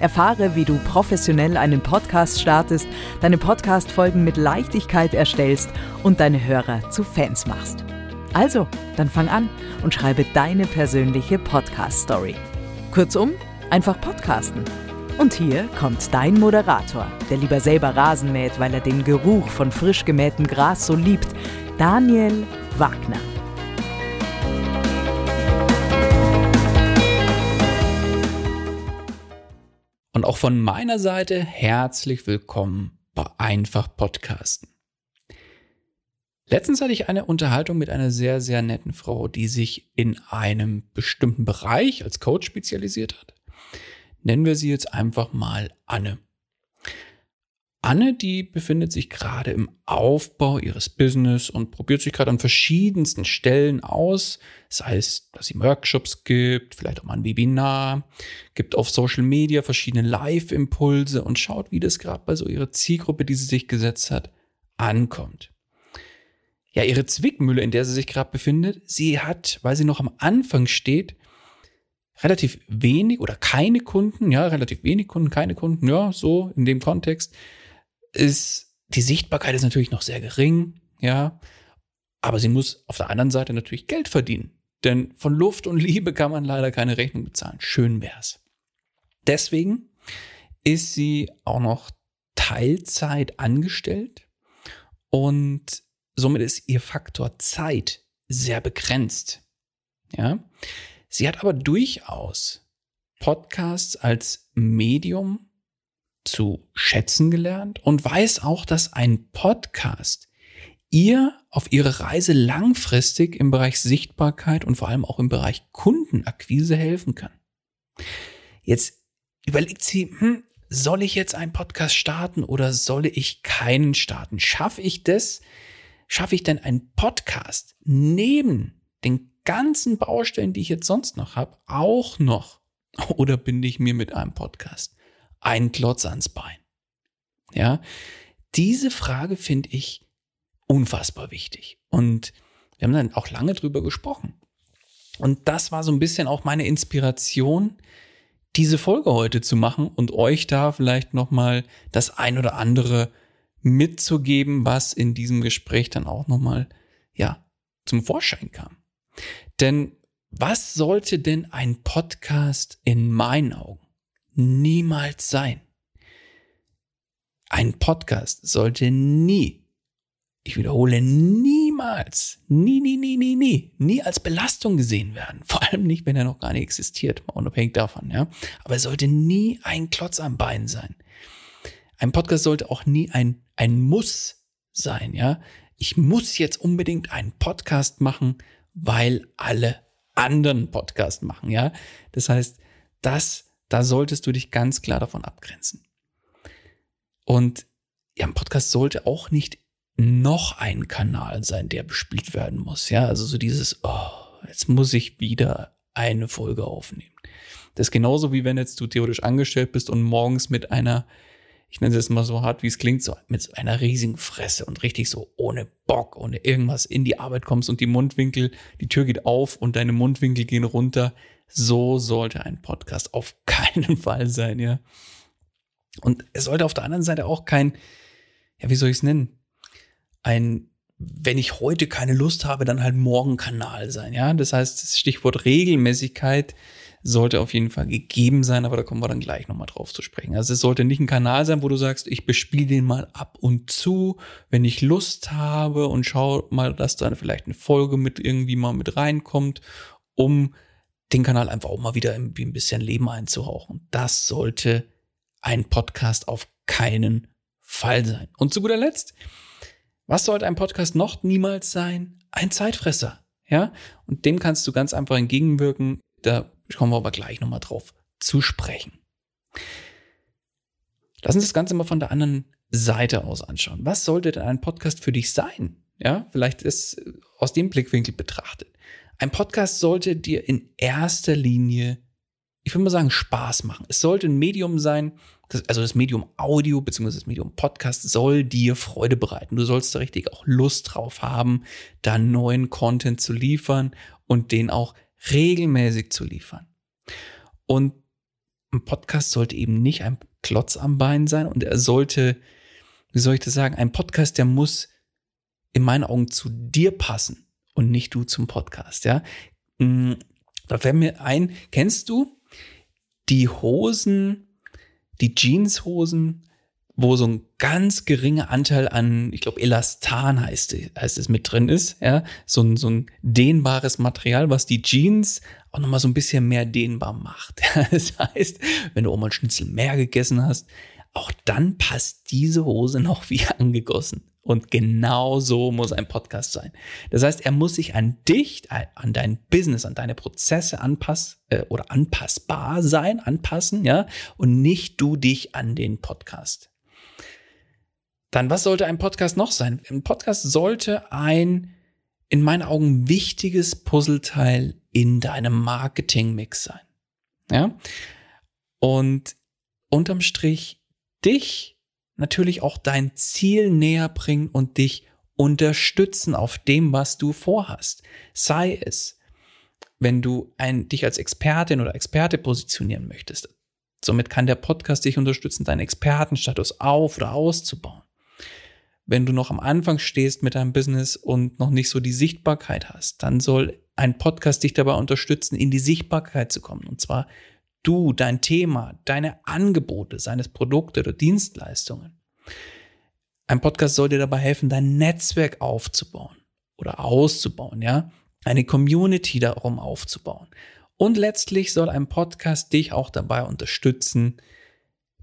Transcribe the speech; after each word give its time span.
Erfahre, 0.00 0.56
wie 0.56 0.64
du 0.64 0.78
professionell 0.78 1.56
einen 1.56 1.82
Podcast 1.82 2.40
startest, 2.40 2.88
deine 3.20 3.38
Podcast-Folgen 3.38 4.24
mit 4.24 4.36
Leichtigkeit 4.36 5.14
erstellst 5.14 5.70
und 6.02 6.20
deine 6.20 6.44
Hörer 6.44 6.90
zu 6.90 7.04
Fans 7.04 7.46
machst. 7.46 7.84
Also, 8.32 8.66
dann 8.96 9.08
fang 9.08 9.28
an 9.28 9.48
und 9.82 9.94
schreibe 9.94 10.24
deine 10.34 10.66
persönliche 10.66 11.38
Podcast-Story. 11.38 12.34
Kurzum, 12.90 13.32
einfach 13.70 14.00
podcasten. 14.00 14.64
Und 15.18 15.34
hier 15.34 15.68
kommt 15.78 16.12
dein 16.14 16.34
Moderator, 16.34 17.06
der 17.28 17.36
lieber 17.36 17.60
selber 17.60 17.94
Rasen 17.94 18.32
mäht, 18.32 18.58
weil 18.58 18.72
er 18.72 18.80
den 18.80 19.04
Geruch 19.04 19.48
von 19.48 19.70
frisch 19.70 20.04
gemähtem 20.04 20.46
Gras 20.46 20.86
so 20.86 20.96
liebt, 20.96 21.28
Daniel 21.76 22.46
Wagner. 22.78 23.29
Und 30.12 30.24
auch 30.24 30.38
von 30.38 30.60
meiner 30.60 30.98
Seite 30.98 31.40
herzlich 31.40 32.26
willkommen 32.26 32.98
bei 33.14 33.26
Einfach 33.38 33.96
Podcasten. 33.96 34.68
Letztens 36.48 36.80
hatte 36.80 36.92
ich 36.92 37.08
eine 37.08 37.26
Unterhaltung 37.26 37.78
mit 37.78 37.90
einer 37.90 38.10
sehr, 38.10 38.40
sehr 38.40 38.60
netten 38.60 38.92
Frau, 38.92 39.28
die 39.28 39.46
sich 39.46 39.88
in 39.94 40.18
einem 40.28 40.90
bestimmten 40.94 41.44
Bereich 41.44 42.02
als 42.02 42.18
Coach 42.18 42.44
spezialisiert 42.44 43.20
hat. 43.20 43.34
Nennen 44.24 44.44
wir 44.44 44.56
sie 44.56 44.68
jetzt 44.68 44.92
einfach 44.92 45.32
mal 45.32 45.70
Anne. 45.86 46.18
Anne, 47.90 48.14
die 48.14 48.44
befindet 48.44 48.92
sich 48.92 49.10
gerade 49.10 49.50
im 49.50 49.68
Aufbau 49.84 50.60
ihres 50.60 50.88
Business 50.88 51.50
und 51.50 51.72
probiert 51.72 52.00
sich 52.00 52.12
gerade 52.12 52.30
an 52.30 52.38
verschiedensten 52.38 53.24
Stellen 53.24 53.82
aus. 53.82 54.38
Sei 54.68 54.96
es, 54.96 55.32
dass 55.32 55.46
sie 55.46 55.58
Workshops 55.58 56.22
gibt, 56.22 56.76
vielleicht 56.76 57.00
auch 57.00 57.04
mal 57.04 57.14
ein 57.14 57.24
Webinar, 57.24 58.08
gibt 58.54 58.76
auf 58.76 58.88
Social 58.88 59.24
Media 59.24 59.62
verschiedene 59.62 60.06
Live-Impulse 60.06 61.24
und 61.24 61.40
schaut, 61.40 61.72
wie 61.72 61.80
das 61.80 61.98
gerade 61.98 62.22
bei 62.24 62.36
so 62.36 62.46
ihrer 62.46 62.70
Zielgruppe, 62.70 63.24
die 63.24 63.34
sie 63.34 63.46
sich 63.46 63.66
gesetzt 63.66 64.12
hat, 64.12 64.30
ankommt. 64.76 65.50
Ja, 66.70 66.84
ihre 66.84 67.06
Zwickmühle, 67.06 67.60
in 67.60 67.72
der 67.72 67.84
sie 67.84 67.94
sich 67.94 68.06
gerade 68.06 68.30
befindet, 68.30 68.88
sie 68.88 69.18
hat, 69.18 69.58
weil 69.62 69.74
sie 69.74 69.84
noch 69.84 69.98
am 69.98 70.12
Anfang 70.18 70.68
steht, 70.68 71.16
relativ 72.22 72.60
wenig 72.68 73.18
oder 73.18 73.34
keine 73.34 73.80
Kunden, 73.80 74.30
ja, 74.30 74.46
relativ 74.46 74.84
wenig 74.84 75.08
Kunden, 75.08 75.30
keine 75.30 75.56
Kunden, 75.56 75.88
ja, 75.88 76.12
so 76.12 76.52
in 76.54 76.64
dem 76.64 76.78
Kontext 76.78 77.34
ist, 78.12 78.74
die 78.88 79.02
Sichtbarkeit 79.02 79.54
ist 79.54 79.62
natürlich 79.62 79.90
noch 79.90 80.02
sehr 80.02 80.20
gering, 80.20 80.80
ja. 81.00 81.40
Aber 82.22 82.38
sie 82.38 82.48
muss 82.48 82.84
auf 82.86 82.98
der 82.98 83.10
anderen 83.10 83.30
Seite 83.30 83.52
natürlich 83.52 83.86
Geld 83.86 84.08
verdienen. 84.08 84.52
Denn 84.84 85.12
von 85.14 85.34
Luft 85.34 85.66
und 85.66 85.78
Liebe 85.78 86.12
kann 86.12 86.30
man 86.30 86.44
leider 86.44 86.70
keine 86.70 86.96
Rechnung 86.96 87.24
bezahlen. 87.24 87.58
Schön 87.60 88.02
wär's. 88.02 88.40
Deswegen 89.26 89.90
ist 90.64 90.94
sie 90.94 91.30
auch 91.44 91.60
noch 91.60 91.90
Teilzeit 92.34 93.38
angestellt 93.38 94.26
und 95.10 95.82
somit 96.16 96.42
ist 96.42 96.68
ihr 96.68 96.80
Faktor 96.80 97.38
Zeit 97.38 98.04
sehr 98.28 98.60
begrenzt. 98.60 99.42
Ja. 100.16 100.38
Sie 101.08 101.26
hat 101.28 101.40
aber 101.40 101.52
durchaus 101.52 102.68
Podcasts 103.18 103.96
als 103.96 104.50
Medium 104.54 105.49
zu 106.24 106.68
schätzen 106.74 107.30
gelernt 107.30 107.80
und 107.84 108.04
weiß 108.04 108.42
auch, 108.42 108.64
dass 108.64 108.92
ein 108.92 109.30
Podcast 109.32 110.28
ihr 110.90 111.38
auf 111.50 111.72
ihre 111.72 112.00
Reise 112.00 112.32
langfristig 112.32 113.36
im 113.36 113.50
Bereich 113.50 113.80
Sichtbarkeit 113.80 114.64
und 114.64 114.76
vor 114.76 114.88
allem 114.88 115.04
auch 115.04 115.18
im 115.18 115.28
Bereich 115.28 115.64
Kundenakquise 115.72 116.76
helfen 116.76 117.14
kann. 117.14 117.32
Jetzt 118.62 119.02
überlegt 119.46 119.82
sie, 119.82 120.14
hm, 120.18 120.44
soll 120.68 121.02
ich 121.02 121.14
jetzt 121.14 121.34
einen 121.34 121.52
Podcast 121.52 121.94
starten 121.94 122.44
oder 122.44 122.72
soll 122.72 123.06
ich 123.06 123.42
keinen 123.42 123.94
starten? 123.94 124.38
Schaffe 124.38 124.82
ich 124.82 125.02
das? 125.02 125.40
Schaffe 126.06 126.34
ich 126.34 126.42
denn 126.42 126.58
einen 126.58 126.92
Podcast 126.92 127.76
neben 127.84 128.80
den 129.04 129.32
ganzen 129.44 129.98
Baustellen, 129.98 130.52
die 130.52 130.60
ich 130.60 130.68
jetzt 130.68 130.86
sonst 130.86 131.16
noch 131.16 131.34
habe, 131.34 131.58
auch 131.66 132.18
noch? 132.18 132.60
Oder 133.08 133.36
binde 133.36 133.68
ich 133.68 133.78
mir 133.78 133.94
mit 133.94 134.12
einem 134.12 134.32
Podcast 134.32 134.96
ein 135.40 135.72
Klotz 135.72 136.04
ans 136.04 136.28
Bein? 136.28 136.56
Ja, 137.52 137.80
diese 138.54 138.90
Frage 138.90 139.36
finde 139.36 139.70
ich 139.70 140.06
unfassbar 140.66 141.30
wichtig. 141.30 141.78
Und 141.88 142.32
wir 142.78 142.86
haben 142.86 142.92
dann 142.92 143.14
auch 143.14 143.30
lange 143.30 143.54
drüber 143.54 143.82
gesprochen. 143.82 144.40
Und 145.18 145.48
das 145.48 145.72
war 145.72 145.82
so 145.82 145.92
ein 145.92 145.98
bisschen 145.98 146.26
auch 146.26 146.44
meine 146.44 146.66
Inspiration, 146.66 147.76
diese 148.56 148.78
Folge 148.78 149.12
heute 149.12 149.40
zu 149.40 149.54
machen 149.54 149.88
und 149.88 150.12
euch 150.12 150.46
da 150.46 150.72
vielleicht 150.72 151.14
nochmal 151.14 151.64
das 151.92 152.16
ein 152.18 152.38
oder 152.38 152.54
andere 152.54 153.12
mitzugeben, 153.62 154.64
was 154.64 154.92
in 154.92 155.14
diesem 155.14 155.40
Gespräch 155.40 155.90
dann 155.90 156.06
auch 156.06 156.26
nochmal, 156.26 156.68
ja, 157.14 157.44
zum 157.84 158.02
Vorschein 158.02 158.50
kam. 158.50 158.76
Denn 159.60 159.92
was 160.30 160.74
sollte 160.74 161.18
denn 161.18 161.52
ein 161.52 161.82
Podcast 161.82 162.80
in 162.84 163.12
meinen 163.12 163.52
Augen 163.52 163.89
niemals 164.34 165.28
sein. 165.28 165.60
Ein 167.48 167.78
Podcast 167.78 168.46
sollte 168.46 168.90
nie, 168.90 169.66
ich 170.44 170.56
wiederhole, 170.56 171.02
niemals, 171.02 172.38
nie, 172.48 172.80
nie, 172.80 172.96
nie, 172.96 173.16
nie, 173.16 173.36
nie, 173.36 173.74
nie 173.78 174.02
als 174.02 174.20
Belastung 174.20 174.76
gesehen 174.76 175.14
werden. 175.14 175.42
Vor 175.44 175.62
allem 175.62 175.82
nicht, 175.82 176.06
wenn 176.06 176.16
er 176.16 176.24
noch 176.24 176.38
gar 176.38 176.52
nicht 176.52 176.62
existiert, 176.62 177.26
mal 177.26 177.34
unabhängig 177.34 177.72
davon, 177.72 178.10
ja. 178.10 178.28
Aber 178.64 178.74
er 178.74 178.80
sollte 178.80 179.08
nie 179.08 179.60
ein 179.62 179.90
Klotz 179.90 180.20
am 180.20 180.36
Bein 180.36 180.68
sein. 180.68 180.94
Ein 181.98 182.12
Podcast 182.12 182.44
sollte 182.44 182.70
auch 182.70 182.86
nie 182.86 183.10
ein, 183.10 183.42
ein 183.56 183.80
Muss 183.80 184.46
sein, 184.72 185.12
ja. 185.12 185.40
Ich 185.76 185.96
muss 185.96 186.38
jetzt 186.38 186.58
unbedingt 186.58 187.12
einen 187.12 187.32
Podcast 187.32 188.00
machen, 188.00 188.38
weil 188.74 189.26
alle 189.36 189.84
anderen 190.14 190.70
Podcast 190.70 191.22
machen, 191.22 191.50
ja. 191.50 191.72
Das 192.12 192.28
heißt, 192.28 192.58
das 193.02 193.49
da 193.70 193.82
solltest 193.82 194.26
du 194.26 194.32
dich 194.32 194.50
ganz 194.50 194.82
klar 194.82 195.00
davon 195.00 195.24
abgrenzen. 195.24 195.84
Und 197.24 197.66
ja, 198.18 198.26
ein 198.26 198.34
Podcast 198.34 198.70
sollte 198.70 199.06
auch 199.06 199.30
nicht 199.30 199.58
noch 199.96 200.58
ein 200.58 200.88
Kanal 200.88 201.44
sein, 201.44 201.68
der 201.68 201.84
bespielt 201.84 202.34
werden 202.34 202.58
muss. 202.58 202.90
Ja, 202.90 203.06
also 203.06 203.24
so 203.24 203.38
dieses, 203.38 203.80
oh, 203.82 204.10
jetzt 204.46 204.68
muss 204.68 204.92
ich 204.92 205.20
wieder 205.20 205.76
eine 205.94 206.28
Folge 206.28 206.64
aufnehmen. 206.64 207.14
Das 207.74 207.86
ist 207.86 207.90
genauso 207.92 208.32
wie 208.32 208.44
wenn 208.44 208.58
jetzt 208.58 208.80
du 208.80 208.86
theoretisch 208.86 209.22
angestellt 209.22 209.72
bist 209.72 209.88
und 209.88 210.02
morgens 210.02 210.50
mit 210.50 210.72
einer 210.72 211.06
ich 211.70 211.80
nenne 211.80 211.96
es 211.96 212.10
mal 212.10 212.24
so 212.24 212.42
hart, 212.42 212.62
wie 212.62 212.66
es 212.66 212.78
klingt, 212.78 213.02
so 213.02 213.16
mit 213.28 213.56
einer 213.56 213.80
riesigen 213.80 214.16
Fresse 214.16 214.64
und 214.64 214.82
richtig 214.82 215.08
so 215.08 215.32
ohne 215.36 215.68
Bock, 215.86 216.16
ohne 216.16 216.38
irgendwas 216.38 216.84
in 216.84 217.04
die 217.04 217.18
Arbeit 217.18 217.44
kommst 217.44 217.70
und 217.70 217.80
die 217.80 217.86
Mundwinkel, 217.86 218.50
die 218.80 218.88
Tür 218.88 219.04
geht 219.04 219.24
auf 219.24 219.56
und 219.56 219.76
deine 219.76 219.92
Mundwinkel 219.92 220.44
gehen 220.44 220.64
runter. 220.64 221.14
So 221.46 221.98
sollte 221.98 222.44
ein 222.44 222.60
Podcast 222.60 223.14
auf 223.14 223.36
keinen 223.46 223.96
Fall 223.96 224.26
sein, 224.26 224.58
ja. 224.58 224.80
Und 226.02 226.24
es 226.32 226.44
sollte 226.44 226.64
auf 226.64 226.74
der 226.74 226.84
anderen 226.84 227.02
Seite 227.02 227.26
auch 227.26 227.44
kein, 227.44 227.74
ja, 228.58 228.68
wie 228.68 228.76
soll 228.76 228.88
ich 228.88 228.98
es 228.98 229.02
nennen? 229.02 229.38
Ein, 230.22 230.70
wenn 230.98 231.38
ich 231.38 231.60
heute 231.60 231.86
keine 231.86 232.14
Lust 232.14 232.44
habe, 232.44 232.64
dann 232.64 232.82
halt 232.82 232.94
morgen 232.94 233.36
Kanal 233.36 233.90
sein, 233.90 234.12
ja. 234.12 234.34
Das 234.34 234.52
heißt, 234.52 234.82
das 234.82 234.98
Stichwort 234.98 235.44
Regelmäßigkeit 235.44 236.54
sollte 237.02 237.40
auf 237.40 237.54
jeden 237.54 237.70
Fall 237.70 237.86
gegeben 237.86 238.44
sein, 238.44 238.64
aber 238.64 238.76
da 238.76 238.82
kommen 238.82 239.02
wir 239.02 239.08
dann 239.08 239.20
gleich 239.20 239.48
nochmal 239.48 239.66
drauf 239.66 239.92
zu 239.92 240.02
sprechen. 240.02 240.36
Also 240.36 240.52
es 240.52 240.60
sollte 240.60 240.84
nicht 240.84 241.00
ein 241.00 241.06
Kanal 241.06 241.46
sein, 241.46 241.62
wo 241.62 241.68
du 241.68 241.76
sagst, 241.76 242.06
ich 242.06 242.26
bespiele 242.26 242.66
den 242.66 242.84
mal 242.84 243.08
ab 243.12 243.38
und 243.40 243.70
zu, 243.70 244.18
wenn 244.50 244.64
ich 244.64 244.82
Lust 244.82 245.32
habe 245.32 245.88
und 245.88 246.04
schau 246.04 246.46
mal, 246.50 246.74
dass 246.74 246.96
da 246.96 247.14
vielleicht 247.14 247.46
eine 247.46 247.54
Folge 247.54 247.96
mit 247.96 248.20
irgendwie 248.20 248.56
mal 248.56 248.74
mit 248.74 248.96
reinkommt, 248.96 249.62
um 250.14 250.54
den 251.12 251.22
Kanal 251.22 251.48
einfach 251.48 251.70
auch 251.70 251.80
mal 251.80 251.94
wieder 251.94 252.12
irgendwie 252.12 252.44
ein 252.44 252.52
bisschen 252.52 252.80
Leben 252.80 253.08
einzuhauchen. 253.08 253.88
Das 253.90 254.26
sollte 254.26 254.86
ein 255.40 255.64
Podcast 255.64 256.28
auf 256.28 256.48
keinen 256.66 257.28
Fall 257.62 258.04
sein. 258.04 258.28
Und 258.36 258.52
zu 258.52 258.60
guter 258.60 258.76
Letzt, 258.76 259.14
was 260.06 260.24
sollte 260.24 260.46
ein 260.46 260.54
Podcast 260.54 260.94
noch 260.94 261.22
niemals 261.22 261.72
sein? 261.72 262.18
Ein 262.30 262.50
Zeitfresser. 262.50 263.20
Ja, 263.48 263.72
und 264.06 264.24
dem 264.24 264.38
kannst 264.38 264.66
du 264.68 264.72
ganz 264.72 264.94
einfach 264.94 265.16
entgegenwirken. 265.16 266.00
Da 266.22 266.52
kommen 266.76 266.92
wir 266.92 266.96
aber 266.96 267.10
gleich 267.10 267.40
nochmal 267.40 267.60
drauf 267.60 267.94
zu 268.18 268.40
sprechen. 268.40 268.98
Lass 271.22 271.34
uns 271.34 271.44
das 271.44 271.54
Ganze 271.54 271.74
mal 271.74 271.84
von 271.84 272.00
der 272.00 272.10
anderen 272.10 272.46
Seite 272.70 273.24
aus 273.24 273.42
anschauen. 273.42 273.80
Was 273.82 274.04
sollte 274.04 274.32
denn 274.32 274.42
ein 274.42 274.60
Podcast 274.60 275.00
für 275.00 275.12
dich 275.12 275.32
sein? 275.32 275.76
Ja, 275.98 276.26
vielleicht 276.30 276.62
ist 276.62 277.02
aus 277.38 277.52
dem 277.52 277.68
Blickwinkel 277.68 278.14
betrachtet. 278.14 278.68
Ein 279.18 279.30
Podcast 279.30 279.80
sollte 279.80 280.16
dir 280.16 280.48
in 280.48 280.70
erster 280.78 281.36
Linie, 281.36 281.98
ich 282.62 282.74
würde 282.74 282.84
mal 282.84 282.90
sagen, 282.90 283.10
Spaß 283.10 283.64
machen. 283.64 283.84
Es 283.88 284.00
sollte 284.00 284.26
ein 284.26 284.38
Medium 284.38 284.78
sein, 284.78 285.12
das, 285.50 285.68
also 285.68 285.82
das 285.82 285.94
Medium 285.94 286.26
Audio 286.38 286.80
bzw. 286.80 287.10
das 287.10 287.26
Medium 287.26 287.54
Podcast 287.54 288.08
soll 288.08 288.44
dir 288.44 288.76
Freude 288.76 289.16
bereiten. 289.16 289.56
Du 289.56 289.64
sollst 289.64 289.94
da 289.94 289.98
richtig 289.98 290.32
auch 290.32 290.44
Lust 290.46 290.94
drauf 290.94 291.20
haben, 291.20 291.64
da 292.00 292.16
neuen 292.16 292.70
Content 292.70 293.20
zu 293.20 293.34
liefern 293.34 293.94
und 294.26 294.52
den 294.52 294.70
auch 294.70 294.94
regelmäßig 295.30 296.10
zu 296.10 296.24
liefern. 296.24 296.66
Und 297.66 297.94
ein 298.72 298.84
Podcast 298.84 299.32
sollte 299.32 299.56
eben 299.56 299.82
nicht 299.82 300.02
ein 300.02 300.18
Klotz 300.42 300.76
am 300.76 300.98
Bein 300.98 301.26
sein 301.26 301.46
und 301.46 301.62
er 301.62 301.78
sollte, 301.78 302.40
wie 303.12 303.18
soll 303.18 303.34
ich 303.34 303.40
das 303.40 303.54
sagen, 303.54 303.74
ein 303.74 303.92
Podcast, 303.92 304.38
der 304.38 304.44
muss 304.44 304.88
in 305.72 305.82
meinen 305.82 306.04
Augen 306.04 306.30
zu 306.30 306.48
dir 306.48 306.96
passen 306.96 307.46
und 307.74 307.90
nicht 307.90 308.14
du 308.14 308.24
zum 308.24 308.46
Podcast, 308.46 309.04
ja. 309.04 309.22
Mm, 309.78 310.14
da 310.68 310.78
fällt 310.78 310.96
mir 310.96 311.20
ein, 311.20 311.52
kennst 311.70 312.08
du 312.08 312.40
die 313.28 313.48
Hosen, 313.48 314.58
die 315.20 315.34
Jeanshosen 315.36 316.48
wo 317.02 317.16
so 317.16 317.26
ein 317.26 317.46
ganz 317.58 318.04
geringer 318.04 318.50
Anteil 318.50 318.88
an, 318.88 319.32
ich 319.32 319.40
glaube, 319.40 319.60
Elastan 319.60 320.44
heißt, 320.44 320.76
heißt 320.98 321.18
es 321.18 321.28
mit 321.28 321.50
drin 321.50 321.68
ist, 321.68 321.96
ja, 322.00 322.24
so 322.46 322.62
ein, 322.62 322.76
so 322.76 322.90
ein 322.90 323.06
dehnbares 323.22 323.98
Material, 323.98 324.50
was 324.50 324.66
die 324.66 324.82
Jeans 324.82 325.40
auch 325.72 325.78
nochmal 325.78 326.00
so 326.00 326.08
ein 326.08 326.14
bisschen 326.14 326.48
mehr 326.48 326.66
dehnbar 326.66 327.12
macht. 327.12 327.60
Das 327.90 328.18
heißt, 328.18 328.58
wenn 328.94 329.04
du 329.04 329.12
auch 329.12 329.16
mal 329.16 329.32
Schnitzel 329.32 329.66
mehr 329.66 329.96
gegessen 329.96 330.44
hast, 330.44 330.66
auch 331.12 331.32
dann 331.44 331.76
passt 331.78 332.30
diese 332.30 332.64
Hose 332.64 333.00
noch 333.00 333.30
wie 333.30 333.44
angegossen. 333.58 334.22
Und 334.42 334.70
genau 334.70 335.38
so 335.38 335.70
muss 335.70 335.92
ein 335.92 336.08
Podcast 336.08 336.52
sein. 336.52 336.72
Das 337.10 337.22
heißt, 337.22 337.44
er 337.44 337.52
muss 337.52 337.74
sich 337.74 337.94
an 337.94 338.16
dich, 338.26 338.62
an 338.70 339.12
dein 339.12 339.38
Business, 339.50 339.84
an 339.84 339.94
deine 339.94 340.14
Prozesse 340.14 340.80
anpassen 340.80 341.36
äh, 341.50 341.64
oder 341.68 341.90
anpassbar 341.90 342.82
sein, 342.82 343.20
anpassen, 343.20 343.84
ja, 343.84 344.06
und 344.38 344.62
nicht 344.62 345.00
du 345.00 345.16
dich 345.16 345.54
an 345.54 345.74
den 345.74 346.00
Podcast. 346.00 346.69
Dann, 348.30 348.48
was 348.48 348.62
sollte 348.62 348.86
ein 348.86 348.98
Podcast 348.98 349.36
noch 349.36 349.50
sein? 349.50 349.80
Ein 349.90 350.02
Podcast 350.02 350.42
sollte 350.42 351.10
ein, 351.12 351.74
in 352.28 352.42
meinen 352.42 352.62
Augen, 352.62 353.08
wichtiges 353.08 353.74
Puzzleteil 353.74 354.80
in 354.92 355.20
deinem 355.20 355.60
Marketingmix 355.60 356.64
sein. 356.64 356.80
Ja? 357.50 357.76
Und 358.78 359.36
unterm 359.88 360.20
Strich 360.20 360.80
dich 361.24 361.76
natürlich 362.16 362.62
auch 362.62 362.78
dein 362.78 363.16
Ziel 363.16 363.70
näher 363.70 364.08
bringen 364.08 364.48
und 364.48 364.78
dich 364.78 365.06
unterstützen 365.34 366.34
auf 366.34 366.58
dem, 366.58 366.92
was 366.92 367.18
du 367.18 367.32
vorhast. 367.32 368.04
Sei 368.32 368.78
es, 368.80 369.18
wenn 369.98 370.22
du 370.22 370.52
ein, 370.56 370.88
dich 370.88 371.04
als 371.04 371.18
Expertin 371.18 371.80
oder 371.80 371.94
Experte 371.94 372.38
positionieren 372.38 373.08
möchtest. 373.08 373.48
Somit 374.04 374.30
kann 374.30 374.46
der 374.46 374.54
Podcast 374.54 375.04
dich 375.04 375.18
unterstützen, 375.18 375.64
deinen 375.64 375.80
Expertenstatus 375.80 376.80
auf- 376.80 377.16
oder 377.16 377.32
auszubauen 377.32 378.02
wenn 379.10 379.26
du 379.26 379.32
noch 379.32 379.50
am 379.50 379.58
Anfang 379.58 379.98
stehst 379.98 380.44
mit 380.44 380.54
deinem 380.54 380.72
Business 380.72 381.16
und 381.16 381.58
noch 381.58 381.70
nicht 381.70 381.90
so 381.90 381.98
die 381.98 382.12
Sichtbarkeit 382.12 382.90
hast, 382.90 383.24
dann 383.24 383.40
soll 383.40 383.82
ein 383.96 384.18
Podcast 384.18 384.62
dich 384.62 384.72
dabei 384.72 384.94
unterstützen, 384.94 385.56
in 385.56 385.72
die 385.72 385.80
Sichtbarkeit 385.80 386.52
zu 386.52 386.60
kommen. 386.60 386.86
Und 386.86 387.00
zwar 387.00 387.26
du, 387.82 388.12
dein 388.12 388.40
Thema, 388.40 389.00
deine 389.04 389.44
Angebote, 389.44 390.20
seines 390.20 390.48
Produkte 390.48 391.00
oder 391.00 391.12
Dienstleistungen. 391.12 392.20
Ein 393.48 393.60
Podcast 393.60 393.96
soll 393.96 394.10
dir 394.10 394.20
dabei 394.20 394.38
helfen, 394.38 394.68
dein 394.68 394.96
Netzwerk 394.96 395.60
aufzubauen 395.60 396.36
oder 396.78 397.00
auszubauen, 397.00 397.82
ja, 397.82 398.12
eine 398.44 398.62
Community 398.62 399.40
darum 399.40 399.80
aufzubauen. 399.80 400.46
Und 400.96 401.16
letztlich 401.16 401.72
soll 401.72 401.88
ein 401.88 402.06
Podcast 402.06 402.72
dich 402.72 402.92
auch 402.92 403.10
dabei 403.10 403.42
unterstützen, 403.42 404.40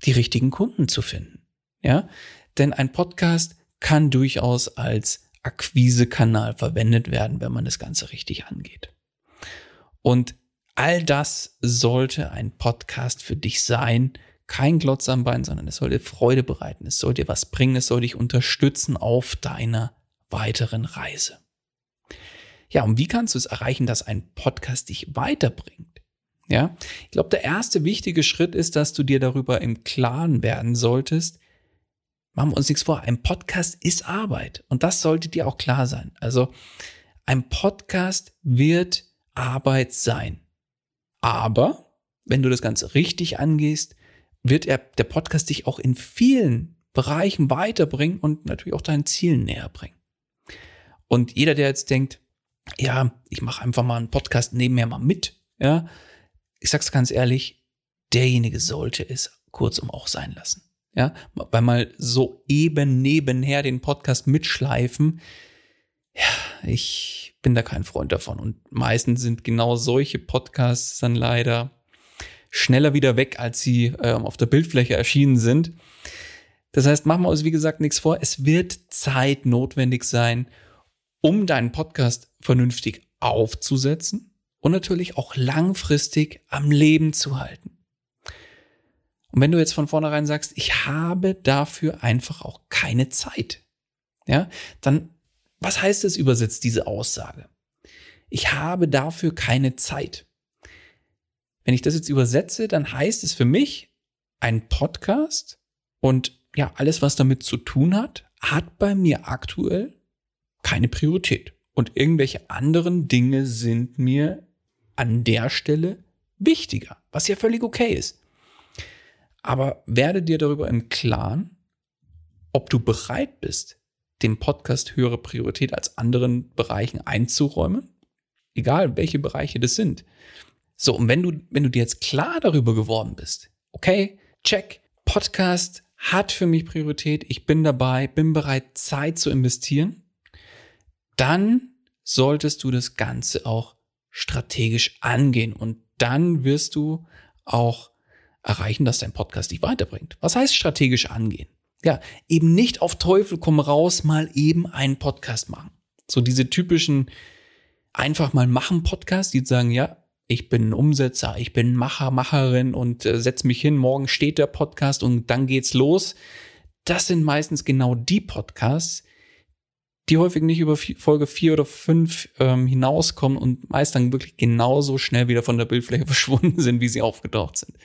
die 0.03 0.11
richtigen 0.11 0.51
Kunden 0.51 0.89
zu 0.89 1.01
finden. 1.01 1.47
Ja, 1.81 2.09
denn 2.57 2.73
ein 2.73 2.91
Podcast 2.91 3.55
kann 3.79 4.09
durchaus 4.09 4.69
als 4.77 5.29
Akquisekanal 5.43 6.55
verwendet 6.55 7.11
werden, 7.11 7.39
wenn 7.39 7.51
man 7.51 7.65
das 7.65 7.79
Ganze 7.79 8.11
richtig 8.11 8.45
angeht. 8.45 8.93
Und 10.01 10.35
all 10.75 11.03
das 11.03 11.57
sollte 11.61 12.31
ein 12.31 12.51
Podcast 12.57 13.23
für 13.23 13.35
dich 13.35 13.63
sein. 13.63 14.13
Kein 14.45 14.79
Glotz 14.79 15.09
am 15.09 15.23
Bein, 15.23 15.43
sondern 15.43 15.67
es 15.67 15.77
soll 15.77 15.89
dir 15.89 15.99
Freude 15.99 16.43
bereiten. 16.43 16.85
Es 16.87 16.99
soll 16.99 17.13
dir 17.13 17.27
was 17.27 17.45
bringen. 17.45 17.75
Es 17.75 17.87
soll 17.87 18.01
dich 18.01 18.15
unterstützen 18.15 18.95
auf 18.97 19.35
deiner 19.35 19.95
weiteren 20.29 20.85
Reise. 20.85 21.39
Ja, 22.69 22.83
und 22.83 22.97
wie 22.97 23.07
kannst 23.07 23.35
du 23.35 23.37
es 23.37 23.45
erreichen, 23.45 23.85
dass 23.85 24.03
ein 24.03 24.33
Podcast 24.33 24.89
dich 24.89 25.15
weiterbringt? 25.15 26.01
Ja, 26.49 26.75
ich 27.03 27.11
glaube, 27.11 27.29
der 27.29 27.43
erste 27.43 27.83
wichtige 27.83 28.23
Schritt 28.23 28.55
ist, 28.55 28.75
dass 28.75 28.93
du 28.93 29.03
dir 29.03 29.19
darüber 29.19 29.61
im 29.61 29.83
Klaren 29.83 30.43
werden 30.43 30.75
solltest, 30.75 31.39
Machen 32.37 32.51
wir 32.51 32.57
uns 32.57 32.69
nichts 32.69 32.83
vor. 32.83 33.01
Ein 33.01 33.23
Podcast 33.23 33.83
ist 33.83 34.07
Arbeit. 34.07 34.63
Und 34.69 34.83
das 34.83 35.01
sollte 35.01 35.27
dir 35.27 35.47
auch 35.47 35.57
klar 35.57 35.87
sein. 35.87 36.11
Also 36.19 36.53
ein 37.25 37.49
Podcast 37.49 38.35
wird 38.43 39.05
Arbeit 39.33 39.91
sein. 39.91 40.41
Aber 41.19 41.97
wenn 42.25 42.43
du 42.43 42.51
das 42.51 42.61
Ganze 42.61 42.93
richtig 42.93 43.39
angehst, 43.39 43.95
wird 44.43 44.67
er, 44.67 44.77
der 44.77 45.05
Podcast 45.05 45.49
dich 45.49 45.65
auch 45.65 45.79
in 45.79 45.95
vielen 45.95 46.75
Bereichen 46.93 47.49
weiterbringen 47.49 48.19
und 48.19 48.45
natürlich 48.45 48.75
auch 48.75 48.81
deinen 48.81 49.07
Zielen 49.07 49.43
näher 49.43 49.69
bringen. 49.69 49.97
Und 51.07 51.35
jeder, 51.35 51.55
der 51.55 51.69
jetzt 51.69 51.89
denkt, 51.89 52.21
ja, 52.77 53.19
ich 53.29 53.41
mache 53.41 53.63
einfach 53.63 53.81
mal 53.81 53.97
einen 53.97 54.11
Podcast 54.11 54.53
nebenher 54.53 54.85
mal 54.85 54.99
mit, 54.99 55.41
ja, 55.57 55.87
ich 56.59 56.69
sag's 56.69 56.91
ganz 56.91 57.09
ehrlich, 57.09 57.65
derjenige 58.13 58.59
sollte 58.59 59.09
es 59.09 59.41
kurzum 59.49 59.89
auch 59.89 60.05
sein 60.05 60.33
lassen. 60.33 60.66
Ja, 60.97 61.13
weil 61.35 61.61
mal 61.61 61.93
so 61.99 62.43
eben 62.47 63.03
nebenher 63.03 63.61
den 63.61 63.81
Podcast 63.81 64.25
mitschleifen. 64.25 65.21
Ja, 66.15 66.67
ich 66.67 67.37
bin 67.43 67.53
da 67.53 67.61
kein 67.61 67.83
Freund 67.83 68.11
davon. 68.11 68.39
Und 68.39 68.71
meistens 68.71 69.21
sind 69.21 69.43
genau 69.43 69.75
solche 69.75 70.17
Podcasts 70.17 70.97
dann 70.97 71.13
leider 71.13 71.69
schneller 72.49 72.95
wieder 72.95 73.15
weg, 73.15 73.39
als 73.39 73.61
sie 73.61 73.93
äh, 73.99 74.13
auf 74.13 74.37
der 74.37 74.47
Bildfläche 74.47 74.95
erschienen 74.95 75.37
sind. 75.37 75.73
Das 76.71 76.87
heißt, 76.87 77.05
machen 77.05 77.21
wir 77.21 77.29
uns, 77.29 77.43
wie 77.43 77.51
gesagt, 77.51 77.79
nichts 77.79 77.99
vor. 77.99 78.17
Es 78.19 78.43
wird 78.43 78.75
Zeit 78.89 79.45
notwendig 79.45 80.03
sein, 80.03 80.49
um 81.21 81.45
deinen 81.45 81.71
Podcast 81.71 82.31
vernünftig 82.41 83.07
aufzusetzen 83.19 84.33
und 84.61 84.71
natürlich 84.71 85.15
auch 85.15 85.35
langfristig 85.35 86.41
am 86.47 86.71
Leben 86.71 87.13
zu 87.13 87.39
halten. 87.39 87.76
Und 89.37 89.41
wenn 89.41 89.51
du 89.51 89.59
jetzt 89.59 89.75
von 89.75 89.87
vornherein 89.87 90.25
sagst, 90.25 90.53
ich 90.55 90.87
habe 90.87 91.35
dafür 91.35 92.03
einfach 92.03 92.41
auch 92.41 92.61
keine 92.69 93.09
Zeit, 93.09 93.63
ja, 94.25 94.49
dann, 94.81 95.11
was 95.59 95.79
heißt 95.79 96.05
es 96.05 96.17
übersetzt, 96.17 96.63
diese 96.63 96.87
Aussage? 96.87 97.47
Ich 98.31 98.53
habe 98.53 98.87
dafür 98.87 99.35
keine 99.35 99.75
Zeit. 99.75 100.25
Wenn 101.63 101.75
ich 101.75 101.83
das 101.83 101.93
jetzt 101.93 102.09
übersetze, 102.09 102.67
dann 102.67 102.91
heißt 102.91 103.23
es 103.23 103.33
für 103.33 103.45
mich, 103.45 103.93
ein 104.39 104.69
Podcast 104.69 105.59
und 105.99 106.41
ja, 106.55 106.71
alles, 106.73 107.03
was 107.03 107.15
damit 107.15 107.43
zu 107.43 107.57
tun 107.57 107.95
hat, 107.95 108.27
hat 108.41 108.79
bei 108.79 108.95
mir 108.95 109.27
aktuell 109.27 110.01
keine 110.63 110.87
Priorität. 110.87 111.53
Und 111.75 111.91
irgendwelche 111.93 112.49
anderen 112.49 113.07
Dinge 113.07 113.45
sind 113.45 113.99
mir 113.99 114.47
an 114.95 115.23
der 115.23 115.51
Stelle 115.51 116.03
wichtiger, 116.39 116.97
was 117.11 117.27
ja 117.27 117.35
völlig 117.35 117.61
okay 117.61 117.93
ist. 117.93 118.23
Aber 119.47 119.81
werde 119.85 120.21
dir 120.21 120.37
darüber 120.37 120.67
im 120.67 120.89
Klaren, 120.89 121.55
ob 122.51 122.69
du 122.69 122.81
bereit 122.81 123.39
bist, 123.39 123.79
dem 124.21 124.39
Podcast 124.39 124.97
höhere 124.97 125.17
Priorität 125.17 125.73
als 125.73 125.97
anderen 125.97 126.53
Bereichen 126.53 126.99
einzuräumen, 127.07 127.95
egal 128.55 128.97
welche 128.97 129.19
Bereiche 129.19 129.61
das 129.61 129.75
sind. 129.75 130.03
So, 130.75 130.97
und 130.97 131.07
wenn 131.07 131.23
du, 131.23 131.31
wenn 131.49 131.63
du 131.63 131.69
dir 131.69 131.79
jetzt 131.79 132.01
klar 132.01 132.41
darüber 132.41 132.75
geworden 132.75 133.15
bist, 133.15 133.49
okay, 133.71 134.19
check, 134.43 134.81
Podcast 135.05 135.81
hat 135.95 136.33
für 136.33 136.45
mich 136.45 136.65
Priorität, 136.65 137.23
ich 137.29 137.45
bin 137.45 137.63
dabei, 137.63 138.07
bin 138.07 138.33
bereit, 138.33 138.77
Zeit 138.77 139.17
zu 139.17 139.29
investieren, 139.29 140.03
dann 141.15 141.69
solltest 142.03 142.65
du 142.65 142.71
das 142.71 142.95
Ganze 142.95 143.45
auch 143.45 143.77
strategisch 144.09 144.97
angehen 144.99 145.53
und 145.53 145.77
dann 145.97 146.43
wirst 146.43 146.75
du 146.75 147.07
auch 147.45 147.91
erreichen, 148.47 148.85
dass 148.85 148.99
dein 148.99 149.11
Podcast 149.11 149.51
dich 149.51 149.61
weiterbringt. 149.61 150.17
Was 150.21 150.35
heißt 150.35 150.55
strategisch 150.55 151.09
angehen? 151.09 151.47
Ja, 151.83 151.99
eben 152.27 152.55
nicht 152.55 152.81
auf 152.81 152.95
Teufel 152.95 153.37
komm 153.37 153.59
raus 153.59 154.03
mal 154.03 154.29
eben 154.33 154.65
einen 154.65 154.97
Podcast 154.97 155.49
machen. 155.49 155.71
So 156.09 156.21
diese 156.21 156.49
typischen 156.49 157.11
einfach 157.93 158.33
mal 158.33 158.47
machen 158.47 158.83
Podcasts, 158.83 159.31
die 159.31 159.45
sagen, 159.45 159.71
ja, 159.71 159.97
ich 160.27 160.49
bin 160.49 160.73
Umsetzer, 160.73 161.35
ich 161.37 161.53
bin 161.53 161.75
Macher, 161.75 162.11
Macherin 162.11 162.73
und 162.73 163.05
äh, 163.05 163.19
setz 163.19 163.43
mich 163.43 163.61
hin, 163.61 163.77
morgen 163.77 164.07
steht 164.07 164.37
der 164.37 164.47
Podcast 164.47 165.03
und 165.03 165.29
dann 165.29 165.47
geht's 165.47 165.73
los. 165.73 166.15
Das 166.85 167.07
sind 167.07 167.23
meistens 167.23 167.65
genau 167.65 167.95
die 167.95 168.21
Podcasts, 168.21 169.03
die 170.09 170.17
häufig 170.17 170.41
nicht 170.41 170.59
über 170.59 170.77
Folge 170.77 171.27
vier 171.27 171.53
oder 171.53 171.65
fünf 171.65 172.29
ähm, 172.39 172.65
hinauskommen 172.65 173.37
und 173.37 173.69
meist 173.69 173.93
dann 173.93 174.13
wirklich 174.13 174.37
genauso 174.37 174.97
schnell 174.97 175.27
wieder 175.27 175.43
von 175.43 175.57
der 175.57 175.65
Bildfläche 175.65 176.05
verschwunden 176.07 176.61
sind, 176.61 176.79
wie 176.79 176.87
sie 176.87 177.01
aufgetaucht 177.01 177.57
sind. 177.57 177.77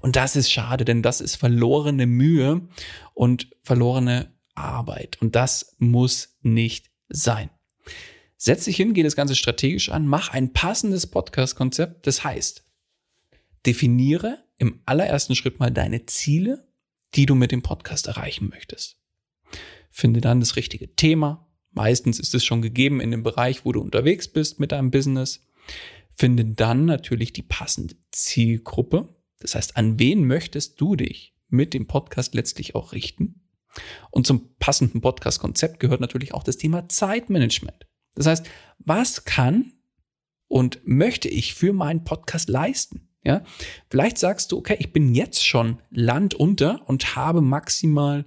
Und 0.00 0.16
das 0.16 0.34
ist 0.34 0.50
schade, 0.50 0.84
denn 0.84 1.02
das 1.02 1.20
ist 1.20 1.36
verlorene 1.36 2.06
Mühe 2.06 2.68
und 3.14 3.48
verlorene 3.62 4.32
Arbeit. 4.54 5.18
Und 5.20 5.36
das 5.36 5.76
muss 5.78 6.36
nicht 6.42 6.90
sein. 7.08 7.50
Setz 8.36 8.64
dich 8.64 8.76
hin, 8.76 8.94
geh 8.94 9.02
das 9.02 9.16
Ganze 9.16 9.34
strategisch 9.34 9.88
an, 9.88 10.06
mach 10.06 10.30
ein 10.30 10.52
passendes 10.52 11.06
Podcast-Konzept. 11.06 12.06
Das 12.06 12.24
heißt, 12.24 12.64
definiere 13.66 14.44
im 14.56 14.80
allerersten 14.84 15.34
Schritt 15.34 15.60
mal 15.60 15.70
deine 15.70 16.06
Ziele, 16.06 16.68
die 17.14 17.26
du 17.26 17.34
mit 17.34 17.52
dem 17.52 17.62
Podcast 17.62 18.06
erreichen 18.06 18.48
möchtest. 18.48 19.00
Finde 19.90 20.20
dann 20.20 20.40
das 20.40 20.56
richtige 20.56 20.94
Thema, 20.94 21.47
Meistens 21.70 22.18
ist 22.18 22.34
es 22.34 22.44
schon 22.44 22.62
gegeben 22.62 23.00
in 23.00 23.10
dem 23.10 23.22
Bereich, 23.22 23.64
wo 23.64 23.72
du 23.72 23.80
unterwegs 23.80 24.28
bist 24.28 24.60
mit 24.60 24.72
deinem 24.72 24.90
Business. 24.90 25.46
Finde 26.10 26.44
dann 26.44 26.84
natürlich 26.84 27.32
die 27.32 27.42
passende 27.42 27.94
Zielgruppe. 28.10 29.14
Das 29.40 29.54
heißt, 29.54 29.76
an 29.76 29.98
wen 29.98 30.24
möchtest 30.24 30.80
du 30.80 30.96
dich 30.96 31.34
mit 31.48 31.74
dem 31.74 31.86
Podcast 31.86 32.34
letztlich 32.34 32.74
auch 32.74 32.92
richten? 32.92 33.48
Und 34.10 34.26
zum 34.26 34.56
passenden 34.58 35.00
Podcast-Konzept 35.00 35.78
gehört 35.78 36.00
natürlich 36.00 36.34
auch 36.34 36.42
das 36.42 36.56
Thema 36.56 36.88
Zeitmanagement. 36.88 37.86
Das 38.14 38.26
heißt, 38.26 38.46
was 38.78 39.24
kann 39.24 39.74
und 40.48 40.80
möchte 40.84 41.28
ich 41.28 41.54
für 41.54 41.72
meinen 41.72 42.04
Podcast 42.04 42.48
leisten? 42.48 43.08
Ja, 43.24 43.42
vielleicht 43.90 44.16
sagst 44.18 44.52
du, 44.52 44.58
okay, 44.58 44.76
ich 44.78 44.92
bin 44.92 45.14
jetzt 45.14 45.46
schon 45.46 45.82
landunter 45.90 46.82
und 46.86 47.16
habe 47.16 47.42
maximal 47.42 48.24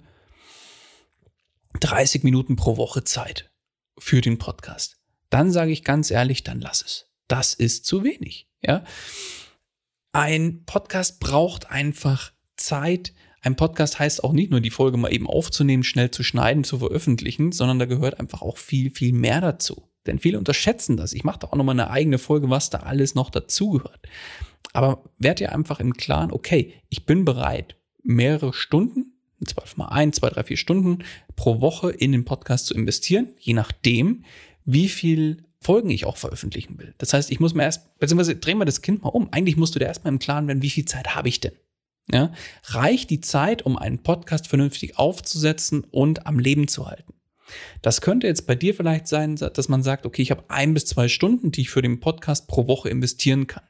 30 1.82 2.22
Minuten 2.22 2.54
pro 2.54 2.76
Woche 2.76 3.02
Zeit 3.02 3.50
für 3.98 4.20
den 4.20 4.38
Podcast. 4.38 4.98
Dann 5.30 5.50
sage 5.50 5.72
ich 5.72 5.82
ganz 5.82 6.12
ehrlich, 6.12 6.44
dann 6.44 6.60
lass 6.60 6.80
es. 6.82 7.10
Das 7.26 7.54
ist 7.54 7.86
zu 7.86 8.04
wenig. 8.04 8.48
Ja, 8.62 8.84
ein 10.12 10.62
Podcast 10.64 11.18
braucht 11.18 11.70
einfach 11.70 12.32
Zeit. 12.56 13.12
Ein 13.40 13.56
Podcast 13.56 13.98
heißt 13.98 14.22
auch 14.22 14.32
nicht 14.32 14.50
nur 14.50 14.60
die 14.60 14.70
Folge 14.70 14.96
mal 14.96 15.12
eben 15.12 15.26
aufzunehmen, 15.26 15.82
schnell 15.82 16.12
zu 16.12 16.22
schneiden, 16.22 16.62
zu 16.62 16.78
veröffentlichen, 16.78 17.50
sondern 17.50 17.80
da 17.80 17.86
gehört 17.86 18.20
einfach 18.20 18.42
auch 18.42 18.58
viel, 18.58 18.90
viel 18.90 19.12
mehr 19.12 19.40
dazu. 19.40 19.88
Denn 20.06 20.20
viele 20.20 20.38
unterschätzen 20.38 20.96
das. 20.96 21.12
Ich 21.12 21.24
mache 21.24 21.40
da 21.40 21.48
auch 21.48 21.56
nochmal 21.56 21.74
eine 21.74 21.90
eigene 21.90 22.18
Folge, 22.18 22.48
was 22.48 22.70
da 22.70 22.78
alles 22.78 23.16
noch 23.16 23.30
dazugehört. 23.30 24.06
Aber 24.72 25.02
werd 25.18 25.40
dir 25.40 25.52
einfach 25.52 25.80
im 25.80 25.94
Klaren, 25.94 26.30
okay, 26.30 26.74
ich 26.88 27.06
bin 27.06 27.24
bereit, 27.24 27.76
mehrere 28.04 28.52
Stunden 28.52 29.12
mal 29.76 29.88
ein, 29.88 30.12
zwei, 30.12 30.28
drei, 30.28 30.44
vier 30.44 30.56
Stunden 30.56 31.04
pro 31.36 31.60
Woche 31.60 31.90
in 31.90 32.12
den 32.12 32.24
Podcast 32.24 32.66
zu 32.66 32.74
investieren, 32.74 33.28
je 33.38 33.54
nachdem, 33.54 34.24
wie 34.64 34.88
viel 34.88 35.44
Folgen 35.60 35.90
ich 35.90 36.06
auch 36.06 36.16
veröffentlichen 36.16 36.78
will. 36.78 36.94
Das 36.98 37.12
heißt, 37.12 37.30
ich 37.30 37.38
muss 37.38 37.54
mir 37.54 37.62
erst, 37.62 37.98
beziehungsweise 37.98 38.36
drehen 38.36 38.58
wir 38.58 38.64
das 38.64 38.82
Kind 38.82 39.02
mal 39.02 39.10
um. 39.10 39.32
Eigentlich 39.32 39.56
musst 39.56 39.74
du 39.74 39.78
dir 39.78 39.86
erstmal 39.86 40.12
im 40.12 40.18
Klaren 40.18 40.48
werden, 40.48 40.62
wie 40.62 40.70
viel 40.70 40.84
Zeit 40.84 41.14
habe 41.14 41.28
ich 41.28 41.40
denn? 41.40 41.52
Ja, 42.10 42.32
reicht 42.64 43.10
die 43.10 43.20
Zeit, 43.20 43.62
um 43.62 43.78
einen 43.78 44.02
Podcast 44.02 44.48
vernünftig 44.48 44.98
aufzusetzen 44.98 45.84
und 45.84 46.26
am 46.26 46.40
Leben 46.40 46.66
zu 46.66 46.88
halten? 46.88 47.14
Das 47.80 48.00
könnte 48.00 48.26
jetzt 48.26 48.46
bei 48.46 48.56
dir 48.56 48.74
vielleicht 48.74 49.06
sein, 49.06 49.36
dass 49.36 49.68
man 49.68 49.82
sagt, 49.82 50.04
okay, 50.04 50.22
ich 50.22 50.30
habe 50.30 50.44
ein 50.48 50.74
bis 50.74 50.86
zwei 50.86 51.08
Stunden, 51.08 51.52
die 51.52 51.62
ich 51.62 51.70
für 51.70 51.82
den 51.82 52.00
Podcast 52.00 52.48
pro 52.48 52.66
Woche 52.66 52.88
investieren 52.88 53.46
kann. 53.46 53.64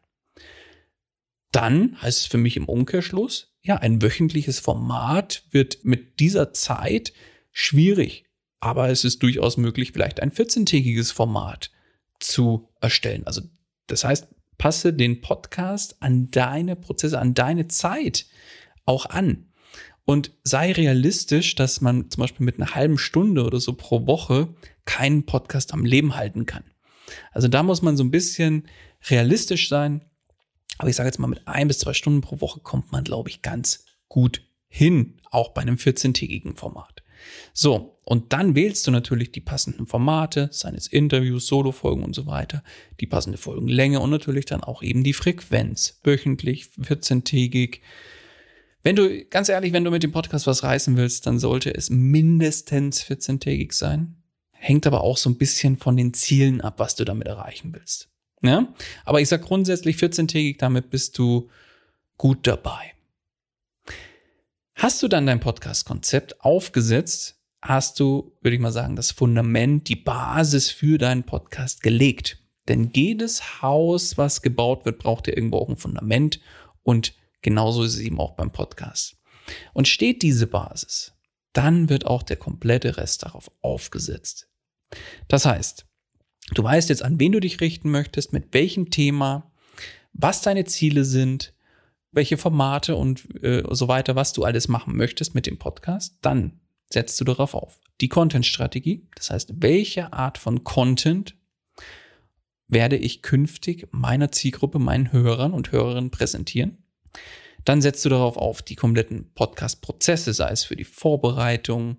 Dann 1.51 2.01
heißt 2.01 2.21
es 2.21 2.27
für 2.27 2.39
mich 2.39 2.57
im 2.57 2.65
Umkehrschluss, 2.65 3.52
ja, 3.63 3.77
ein 3.77 4.03
wöchentliches 4.03 4.59
Format 4.59 5.45
wird 5.51 5.85
mit 5.85 6.21
dieser 6.21 6.53
Zeit 6.53 7.13
schwierig. 7.53 8.25
Aber 8.61 8.91
es 8.91 9.05
ist 9.05 9.23
durchaus 9.23 9.57
möglich, 9.57 9.93
vielleicht 9.93 10.21
ein 10.21 10.31
14-tägiges 10.31 11.13
Format 11.13 11.71
zu 12.19 12.69
erstellen. 12.81 13.27
Also, 13.27 13.43
das 13.87 14.05
heißt, 14.05 14.29
passe 14.59 14.93
den 14.93 15.21
Podcast 15.21 15.97
an 16.01 16.31
deine 16.31 16.77
Prozesse, 16.77 17.19
an 17.19 17.35
deine 17.35 17.69
Zeit 17.69 18.27
auch 18.85 19.07
an. 19.07 19.49
Und 20.05 20.33
sei 20.43 20.73
realistisch, 20.73 21.55
dass 21.55 21.81
man 21.81 22.11
zum 22.11 22.23
Beispiel 22.23 22.45
mit 22.45 22.57
einer 22.61 22.75
halben 22.75 22.99
Stunde 22.99 23.45
oder 23.45 23.61
so 23.61 23.75
pro 23.75 24.07
Woche 24.07 24.55
keinen 24.85 25.25
Podcast 25.27 25.73
am 25.73 25.85
Leben 25.85 26.17
halten 26.17 26.47
kann. 26.47 26.65
Also 27.31 27.49
da 27.49 27.63
muss 27.63 27.83
man 27.83 27.97
so 27.97 28.03
ein 28.03 28.11
bisschen 28.11 28.69
realistisch 29.09 29.69
sein 29.69 30.05
aber 30.79 30.89
ich 30.89 30.97
sage 30.97 31.09
jetzt 31.09 31.19
mal, 31.19 31.27
mit 31.27 31.47
ein 31.47 31.69
bis 31.69 31.79
zwei 31.79 31.93
Stunden 31.93 32.21
pro 32.21 32.41
Woche 32.41 32.61
kommt 32.61 32.93
man, 32.93 33.05
glaube 33.05 33.31
ich, 33.31 33.43
ganz 33.43 33.85
gut 34.09 34.43
hin, 34.69 35.21
auch 35.31 35.51
bei 35.51 35.63
einem 35.63 35.77
14-tägigen 35.77 36.57
Format. 36.57 37.03
So, 37.53 37.99
und 38.05 38.33
dann 38.33 38.55
wählst 38.55 38.87
du 38.87 38.91
natürlich 38.91 39.33
die 39.33 39.41
passenden 39.41 39.87
Formate, 39.87 40.49
seines 40.51 40.87
Interviews, 40.87 41.47
Solofolgen 41.47 42.05
und 42.05 42.15
so 42.15 42.27
weiter, 42.27 42.63
die 43.01 43.07
passende 43.07 43.39
Folgenlänge 43.39 44.01
und 44.01 44.11
natürlich 44.11 44.47
dann 44.47 44.65
auch 44.65 44.83
eben 44.83 45.05
die 45.05 45.13
Frequenz, 45.13 46.01
wöchentlich, 46.03 46.69
14-tägig. 46.81 47.81
Wenn 48.83 48.97
du, 48.97 49.25
ganz 49.27 49.49
ehrlich, 49.49 49.73
wenn 49.73 49.85
du 49.85 49.91
mit 49.91 50.03
dem 50.03 50.13
Podcast 50.13 50.47
was 50.47 50.65
reißen 50.65 50.97
willst, 50.97 51.27
dann 51.27 51.39
sollte 51.39 51.73
es 51.73 51.91
mindestens 51.91 53.05
14-tägig 53.05 53.73
sein. 53.73 54.17
Hängt 54.51 54.87
aber 54.87 55.03
auch 55.03 55.17
so 55.17 55.31
ein 55.31 55.39
bisschen 55.39 55.77
von 55.77 55.97
den 55.97 56.15
Zielen 56.15 56.61
ab, 56.61 56.79
was 56.79 56.97
du 56.97 57.05
damit 57.05 57.29
erreichen 57.29 57.73
willst. 57.73 58.12
Ja? 58.43 58.73
Aber 59.05 59.21
ich 59.21 59.29
sag 59.29 59.43
grundsätzlich 59.43 59.97
14-tägig, 59.97 60.59
damit 60.59 60.91
bist 60.91 61.19
du 61.19 61.49
gut 62.17 62.47
dabei. 62.47 62.93
Hast 64.75 65.03
du 65.03 65.09
dann 65.09 65.27
dein 65.27 65.41
Podcast-Konzept 65.41 66.41
aufgesetzt, 66.41 67.41
hast 67.61 68.01
du, 68.01 68.37
würde 68.41 68.57
ich 68.57 68.61
mal 68.61 68.73
sagen, 68.73 68.97
das 68.97 69.13
Fundament, 69.13 69.89
die 69.89 69.97
Basis 69.97 70.71
für 70.71 70.99
deinen 70.99 71.25
Podcast 71.25 71.83
gelegt. 71.83 72.39
Denn 72.69 72.91
jedes 72.95 73.63
Haus, 73.63 74.19
was 74.19 74.43
gebaut 74.43 74.85
wird, 74.85 74.99
braucht 74.99 75.27
ja 75.27 75.35
irgendwo 75.35 75.59
auch 75.59 75.69
ein 75.69 75.77
Fundament 75.77 76.41
und 76.83 77.15
genauso 77.43 77.83
ist 77.83 77.95
es 77.95 78.01
eben 78.01 78.21
auch 78.21 78.35
beim 78.35 78.53
Podcast. 78.53 79.17
Und 79.73 79.89
steht 79.89 80.23
diese 80.23 80.47
Basis, 80.47 81.13
dann 81.53 81.89
wird 81.89 82.07
auch 82.07 82.23
der 82.23 82.37
komplette 82.37 82.97
Rest 82.97 83.25
darauf 83.25 83.51
aufgesetzt. 83.61 84.49
Das 85.29 85.45
heißt, 85.45 85.87
Du 86.55 86.63
weißt 86.63 86.89
jetzt, 86.89 87.03
an 87.03 87.19
wen 87.19 87.33
du 87.33 87.41
dich 87.41 87.61
richten 87.61 87.91
möchtest, 87.91 88.33
mit 88.33 88.53
welchem 88.53 88.91
Thema, 88.91 89.51
was 90.13 90.43
deine 90.43 90.65
Ziele 90.65 91.05
sind, 91.05 91.55
welche 92.11 92.37
Formate 92.37 92.97
und 92.97 93.43
äh, 93.43 93.63
so 93.71 93.89
weiter, 93.89 94.17
was 94.17 94.33
du 94.33 94.45
alles 94.45 94.69
machen 94.69 94.97
möchtest 94.97 95.35
mit 95.35 95.47
dem 95.47 95.59
Podcast. 95.59 96.19
Dann 96.21 96.61
setzt 96.91 97.19
du 97.21 97.25
darauf 97.25 97.55
auf. 97.55 97.81
Die 98.01 98.09
Content-Strategie, 98.09 99.09
das 99.15 99.31
heißt, 99.31 99.55
welche 99.63 100.13
Art 100.13 100.37
von 100.37 100.63
Content 100.65 101.37
werde 102.69 102.97
ich 102.97 103.23
künftig 103.23 103.89
meiner 103.93 104.31
Zielgruppe, 104.33 104.79
meinen 104.79 105.13
Hörern 105.13 105.53
und 105.53 105.73
Hörerinnen 105.73 106.11
präsentieren. 106.11 106.79
Dann 107.65 107.81
setzt 107.81 108.05
du 108.05 108.09
darauf 108.09 108.37
auf 108.37 108.63
die 108.63 108.75
kompletten 108.75 109.33
Podcast-Prozesse, 109.35 110.33
sei 110.33 110.51
es 110.51 110.65
für 110.65 110.77
die 110.77 110.85
Vorbereitung, 110.85 111.99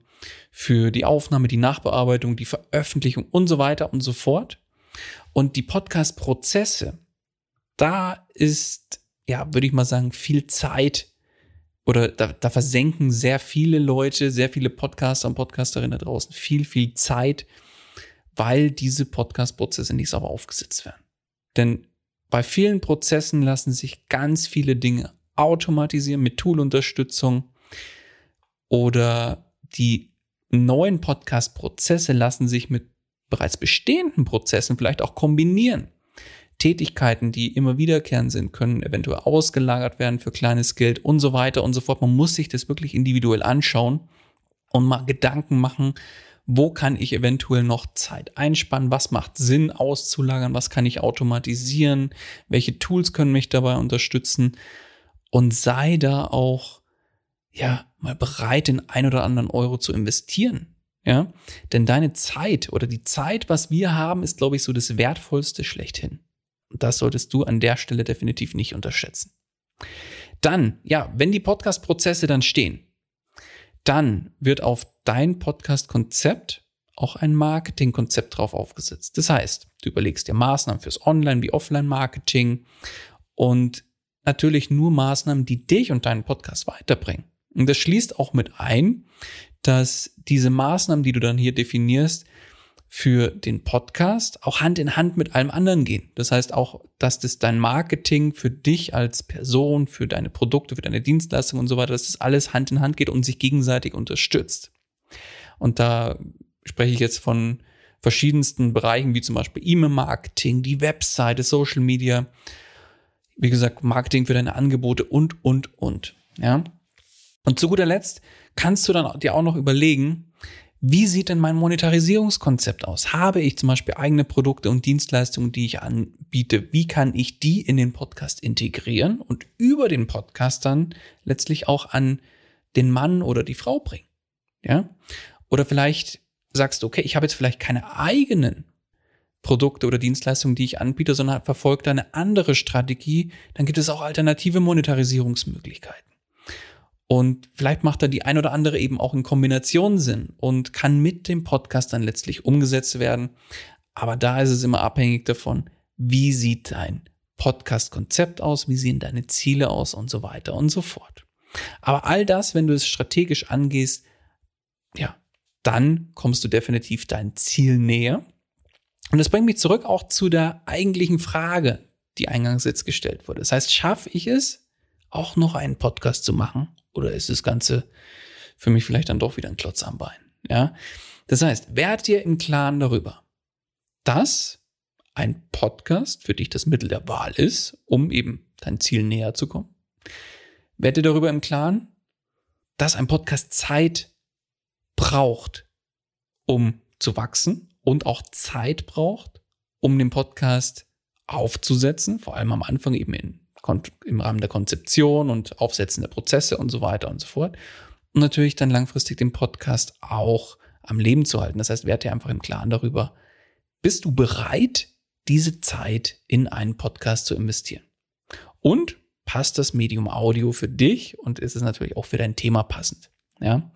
für 0.51 0.91
die 0.91 1.05
Aufnahme, 1.05 1.48
die 1.48 1.58
Nachbearbeitung, 1.58 2.36
die 2.36 2.46
Veröffentlichung 2.46 3.25
und 3.32 3.48
so 3.48 3.58
weiter 3.58 3.93
und 3.93 4.01
so 4.01 4.13
fort. 4.13 4.60
Und 5.32 5.55
die 5.55 5.62
Podcast-Prozesse, 5.62 7.00
da 7.77 8.27
ist, 8.34 9.01
ja, 9.27 9.53
würde 9.53 9.67
ich 9.67 9.74
mal 9.74 9.86
sagen, 9.86 10.12
viel 10.12 10.48
Zeit 10.48 11.13
oder 11.86 12.08
da, 12.08 12.27
da 12.27 12.50
versenken 12.50 13.12
sehr 13.12 13.39
viele 13.39 13.79
Leute, 13.79 14.32
sehr 14.32 14.50
viele 14.50 14.70
Podcaster 14.70 15.27
und 15.27 15.36
Podcasterinnen 15.36 15.98
da 15.98 16.05
draußen 16.05 16.34
viel, 16.34 16.65
viel 16.65 16.93
Zeit, 16.93 17.46
weil 18.36 18.72
diese 18.72 19.05
Podcast-Prozesse 19.05 19.93
nicht 19.96 20.10
sauber 20.10 20.29
aufgesetzt 20.29 20.86
werden. 20.86 21.03
Denn 21.58 21.88
bei 22.29 22.41
vielen 22.41 22.82
Prozessen 22.82 23.41
lassen 23.41 23.74
sich 23.74 24.08
ganz 24.08 24.48
viele 24.48 24.75
Dinge 24.75 25.13
automatisieren 25.35 26.21
mit 26.21 26.37
Tool-Unterstützung 26.37 27.53
oder 28.69 29.51
die 29.75 30.13
neuen 30.49 31.01
Podcast-Prozesse 31.01 32.13
lassen 32.13 32.47
sich 32.47 32.69
mit 32.69 32.89
bereits 33.29 33.57
bestehenden 33.57 34.25
Prozessen 34.25 34.77
vielleicht 34.77 35.01
auch 35.01 35.15
kombinieren. 35.15 35.87
Tätigkeiten, 36.59 37.31
die 37.31 37.53
immer 37.55 37.77
wiederkehrend 37.77 38.31
sind, 38.31 38.53
können 38.53 38.83
eventuell 38.83 39.17
ausgelagert 39.17 39.99
werden 39.99 40.19
für 40.19 40.31
kleines 40.31 40.75
Geld 40.75 41.03
und 41.03 41.19
so 41.19 41.33
weiter 41.33 41.63
und 41.63 41.73
so 41.73 41.81
fort. 41.81 42.01
Man 42.01 42.15
muss 42.15 42.35
sich 42.35 42.47
das 42.47 42.69
wirklich 42.69 42.93
individuell 42.93 43.41
anschauen 43.41 44.01
und 44.71 44.85
mal 44.85 45.05
Gedanken 45.05 45.59
machen, 45.59 45.95
wo 46.45 46.71
kann 46.71 46.95
ich 46.95 47.13
eventuell 47.13 47.63
noch 47.63 47.87
Zeit 47.95 48.37
einspannen, 48.37 48.91
was 48.91 49.11
macht 49.11 49.37
Sinn 49.37 49.71
auszulagern, 49.71 50.53
was 50.53 50.69
kann 50.69 50.85
ich 50.85 50.99
automatisieren, 50.99 52.13
welche 52.49 52.79
Tools 52.79 53.13
können 53.13 53.31
mich 53.31 53.49
dabei 53.49 53.77
unterstützen 53.77 54.57
und 55.33 55.51
sei 55.51 55.97
da 55.97 56.25
auch, 56.25 56.83
ja, 57.49 57.91
mal 57.97 58.13
bereit, 58.13 58.67
den 58.67 58.87
ein 58.87 59.07
oder 59.07 59.23
anderen 59.23 59.49
Euro 59.49 59.79
zu 59.79 59.91
investieren. 59.91 60.75
Ja, 61.05 61.33
denn 61.71 61.87
deine 61.87 62.13
Zeit 62.13 62.71
oder 62.71 62.85
die 62.85 63.01
Zeit, 63.01 63.49
was 63.49 63.71
wir 63.71 63.95
haben, 63.95 64.21
ist, 64.21 64.37
glaube 64.37 64.57
ich, 64.57 64.63
so 64.63 64.73
das 64.73 64.95
Wertvollste 64.95 65.63
schlechthin. 65.63 66.19
Und 66.69 66.83
das 66.83 66.99
solltest 66.99 67.33
du 67.33 67.45
an 67.45 67.59
der 67.59 67.77
Stelle 67.77 68.03
definitiv 68.03 68.53
nicht 68.53 68.75
unterschätzen. 68.75 69.31
Dann, 70.39 70.79
ja, 70.83 71.11
wenn 71.15 71.31
die 71.31 71.39
Podcast-Prozesse 71.39 72.27
dann 72.27 72.43
stehen, 72.43 72.93
dann 73.85 74.35
wird 74.39 74.61
auf 74.61 74.85
dein 75.03 75.39
Podcast-Konzept 75.39 76.63
auch 76.95 77.15
ein 77.15 77.33
Marketing-Konzept 77.33 78.37
drauf 78.37 78.53
aufgesetzt. 78.53 79.17
Das 79.17 79.31
heißt, 79.31 79.67
du 79.81 79.89
überlegst 79.89 80.27
dir 80.27 80.35
Maßnahmen 80.35 80.79
fürs 80.79 81.03
Online- 81.07 81.41
wie 81.41 81.51
Offline-Marketing 81.51 82.67
und 83.33 83.83
natürlich 84.25 84.70
nur 84.70 84.92
Maßnahmen, 84.92 85.46
die 85.46 85.65
dich 85.65 85.92
und 85.92 86.06
deinen 86.06 86.24
Podcast 86.24 86.68
weiterbringen. 86.68 87.25
Und 87.53 87.68
das 87.70 87.77
schließt 87.77 88.20
auch 88.20 88.34
mit 88.34 88.51
ein, 88.58 89.06
dass 89.62 90.15
diese 90.27 90.50
Maßnahmen, 90.50 91.03
die 91.03 91.12
du 91.12 91.20
dann 91.20 91.38
hier 91.38 91.53
definierst, 91.53 92.25
für 92.96 93.30
den 93.30 93.63
Podcast 93.63 94.44
auch 94.44 94.62
Hand 94.62 94.77
in 94.77 94.96
Hand 94.96 95.18
mit 95.18 95.34
allem 95.34 95.50
anderen 95.50 95.84
gehen. 95.84 96.12
Das 96.13 96.32
heißt 96.32 96.53
auch, 96.53 96.82
dass 97.00 97.18
das 97.18 97.39
dein 97.39 97.58
Marketing 97.58 98.34
für 98.34 98.51
dich 98.51 98.94
als 98.94 99.24
Person, 99.24 99.88
für 99.88 100.08
deine 100.08 100.30
Produkte, 100.30 100.75
für 100.75 100.84
deine 100.84 101.01
Dienstleistungen 101.01 101.62
und 101.62 101.68
so 101.68 101.75
weiter, 101.75 101.94
dass 101.94 102.06
das 102.06 102.22
alles 102.22 102.53
Hand 102.53 102.70
in 102.70 102.82
Hand 102.82 102.96
geht 102.96 103.10
und 103.10 103.25
sich 103.25 103.39
gegenseitig 103.39 103.96
unterstützt. 103.96 104.72
Und 105.58 105.80
da 105.80 106.20
spreche 106.65 106.94
ich 106.94 107.00
jetzt 107.00 107.18
von 107.18 107.63
verschiedensten 108.00 108.74
Bereichen, 108.74 109.15
wie 109.15 109.22
zum 109.22 109.34
Beispiel 109.34 109.63
E-Mail-Marketing, 109.65 110.62
die 110.62 110.80
Webseite, 110.80 111.42
Social 111.42 111.82
Media, 111.82 112.27
wie 113.35 113.49
gesagt, 113.49 113.83
Marketing 113.83 114.25
für 114.25 114.33
deine 114.33 114.55
Angebote 114.55 115.03
und, 115.03 115.43
und, 115.43 115.77
und. 115.77 116.15
Ja. 116.37 116.63
Und 117.45 117.59
zu 117.59 117.67
guter 117.67 117.85
Letzt 117.85 118.21
kannst 118.55 118.87
du 118.87 118.93
dann 118.93 119.19
dir 119.19 119.33
auch 119.33 119.41
noch 119.41 119.55
überlegen, 119.55 120.31
wie 120.85 121.07
sieht 121.07 121.29
denn 121.29 121.39
mein 121.39 121.55
Monetarisierungskonzept 121.55 122.85
aus? 122.85 123.13
Habe 123.13 123.41
ich 123.41 123.57
zum 123.57 123.67
Beispiel 123.67 123.93
eigene 123.93 124.25
Produkte 124.25 124.69
und 124.69 124.85
Dienstleistungen, 124.85 125.53
die 125.53 125.65
ich 125.65 125.81
anbiete? 125.81 126.73
Wie 126.73 126.87
kann 126.87 127.15
ich 127.15 127.39
die 127.39 127.61
in 127.61 127.77
den 127.77 127.93
Podcast 127.93 128.41
integrieren 128.41 129.21
und 129.21 129.47
über 129.57 129.87
den 129.87 130.07
Podcast 130.07 130.65
dann 130.65 130.93
letztlich 131.23 131.69
auch 131.69 131.91
an 131.91 132.19
den 132.75 132.91
Mann 132.91 133.21
oder 133.21 133.43
die 133.43 133.53
Frau 133.53 133.79
bringen? 133.79 134.07
Ja? 134.61 134.89
Oder 135.47 135.63
vielleicht 135.63 136.19
sagst 136.51 136.83
du, 136.83 136.87
okay, 136.87 137.01
ich 137.01 137.15
habe 137.15 137.25
jetzt 137.25 137.35
vielleicht 137.35 137.61
keine 137.61 137.97
eigenen 137.97 138.65
Produkte 139.43 139.85
oder 139.85 140.00
Dienstleistungen, 140.00 140.55
die 140.55 140.63
ich 140.63 140.81
anbiete, 140.81 141.13
sondern 141.13 141.43
verfolge 141.43 141.91
eine 141.91 142.13
andere 142.15 142.55
Strategie, 142.55 143.31
dann 143.53 143.67
gibt 143.67 143.77
es 143.77 143.89
auch 143.89 144.01
alternative 144.01 144.59
Monetarisierungsmöglichkeiten. 144.62 146.13
Und 147.07 147.50
vielleicht 147.53 147.83
macht 147.83 148.01
da 148.01 148.07
die 148.07 148.24
ein 148.24 148.39
oder 148.39 148.51
andere 148.51 148.79
eben 148.79 149.00
auch 149.00 149.13
in 149.13 149.22
Kombination 149.22 150.00
Sinn 150.00 150.33
und 150.37 150.74
kann 150.74 151.00
mit 151.00 151.27
dem 151.27 151.44
Podcast 151.44 151.94
dann 151.94 152.01
letztlich 152.01 152.46
umgesetzt 152.46 152.98
werden. 152.98 153.31
Aber 153.94 154.15
da 154.15 154.41
ist 154.41 154.50
es 154.50 154.63
immer 154.63 154.81
abhängig 154.81 155.25
davon, 155.25 155.70
wie 155.98 156.33
sieht 156.33 156.72
dein 156.72 157.03
Podcast-Konzept 157.37 158.41
aus, 158.41 158.68
wie 158.68 158.77
sehen 158.77 159.00
deine 159.00 159.27
Ziele 159.27 159.70
aus 159.70 159.94
und 159.94 160.09
so 160.09 160.24
weiter 160.24 160.55
und 160.55 160.70
so 160.70 160.81
fort. 160.81 161.25
Aber 161.81 162.05
all 162.05 162.25
das, 162.25 162.55
wenn 162.55 162.65
du 162.65 162.74
es 162.74 162.87
strategisch 162.87 163.51
angehst, 163.51 164.05
ja, 164.96 165.15
dann 165.61 166.11
kommst 166.13 166.44
du 166.44 166.48
definitiv 166.48 167.05
dein 167.05 167.35
Ziel 167.35 167.77
näher. 167.77 168.25
Und 169.13 169.19
das 169.19 169.29
bringt 169.29 169.45
mich 169.45 169.59
zurück 169.59 169.85
auch 169.85 170.07
zu 170.07 170.27
der 170.27 170.63
eigentlichen 170.65 171.19
Frage, 171.19 171.87
die 172.17 172.29
eingangs 172.29 172.63
jetzt 172.63 172.83
gestellt 172.83 173.27
wurde. 173.27 173.41
Das 173.41 173.51
heißt, 173.51 173.71
schaffe 173.71 174.09
ich 174.09 174.25
es, 174.25 174.65
auch 175.11 175.35
noch 175.35 175.53
einen 175.53 175.75
Podcast 175.75 176.25
zu 176.25 176.33
machen 176.33 176.75
oder 176.93 177.11
ist 177.11 177.29
das 177.29 177.43
Ganze 177.43 177.87
für 178.57 178.71
mich 178.71 178.85
vielleicht 178.85 179.09
dann 179.09 179.19
doch 179.19 179.37
wieder 179.37 179.49
ein 179.49 179.55
Klotz 179.55 179.83
am 179.83 179.99
Bein? 179.99 180.17
Ja. 180.49 180.73
Das 181.27 181.43
heißt, 181.43 181.75
werd 181.75 182.07
dir 182.07 182.23
im 182.23 182.39
Klaren 182.39 182.79
darüber, 182.79 183.21
dass 184.03 184.57
ein 185.13 185.47
Podcast 185.51 186.23
für 186.23 186.33
dich 186.33 186.49
das 186.49 186.65
Mittel 186.65 186.89
der 186.89 187.07
Wahl 187.07 187.33
ist, 187.33 187.77
um 187.85 188.09
eben 188.09 188.47
dein 188.61 188.79
Ziel 188.79 189.03
näher 189.03 189.35
zu 189.35 189.45
kommen. 189.45 189.75
Werd 190.79 190.97
dir 190.97 191.03
darüber 191.03 191.29
im 191.29 191.39
Klaren, 191.39 191.95
dass 192.77 192.95
ein 192.95 193.05
Podcast 193.05 193.53
Zeit 193.53 194.09
braucht, 194.95 195.67
um 196.47 196.81
zu 196.97 197.15
wachsen 197.15 197.73
und 197.83 198.05
auch 198.05 198.22
Zeit 198.31 198.85
braucht, 198.85 199.41
um 199.79 199.98
den 199.98 200.09
Podcast 200.09 200.87
aufzusetzen, 201.27 202.19
vor 202.19 202.35
allem 202.35 202.51
am 202.51 202.63
Anfang 202.63 202.93
eben 202.93 203.13
in 203.13 203.43
im 204.05 204.22
Rahmen 204.22 204.41
der 204.41 204.50
Konzeption 204.50 205.29
und 205.29 205.59
Aufsetzen 205.59 206.01
der 206.01 206.09
Prozesse 206.09 206.57
und 206.57 206.69
so 206.69 206.81
weiter 206.81 207.09
und 207.09 207.22
so 207.22 207.27
fort. 207.27 207.55
Und 208.13 208.22
natürlich 208.22 208.55
dann 208.55 208.69
langfristig 208.69 209.17
den 209.17 209.31
Podcast 209.31 209.96
auch 210.01 210.57
am 210.81 211.00
Leben 211.00 211.25
zu 211.25 211.41
halten. 211.41 211.57
Das 211.57 211.69
heißt, 211.69 211.85
werde 211.85 212.03
dir 212.03 212.11
einfach 212.11 212.29
im 212.29 212.41
Klaren 212.41 212.69
darüber, 212.69 213.15
bist 213.81 214.05
du 214.05 214.11
bereit, 214.11 214.89
diese 215.27 215.61
Zeit 215.61 216.22
in 216.27 216.48
einen 216.48 216.75
Podcast 216.75 217.25
zu 217.25 217.35
investieren? 217.35 217.83
Und 218.59 218.98
passt 219.25 219.57
das 219.57 219.74
Medium 219.74 220.09
Audio 220.09 220.51
für 220.51 220.67
dich 220.67 221.17
und 221.19 221.39
ist 221.39 221.55
es 221.55 221.61
natürlich 221.61 221.96
auch 221.96 222.05
für 222.05 222.17
dein 222.17 222.35
Thema 222.35 222.63
passend? 222.63 223.11
Ja, 223.39 223.72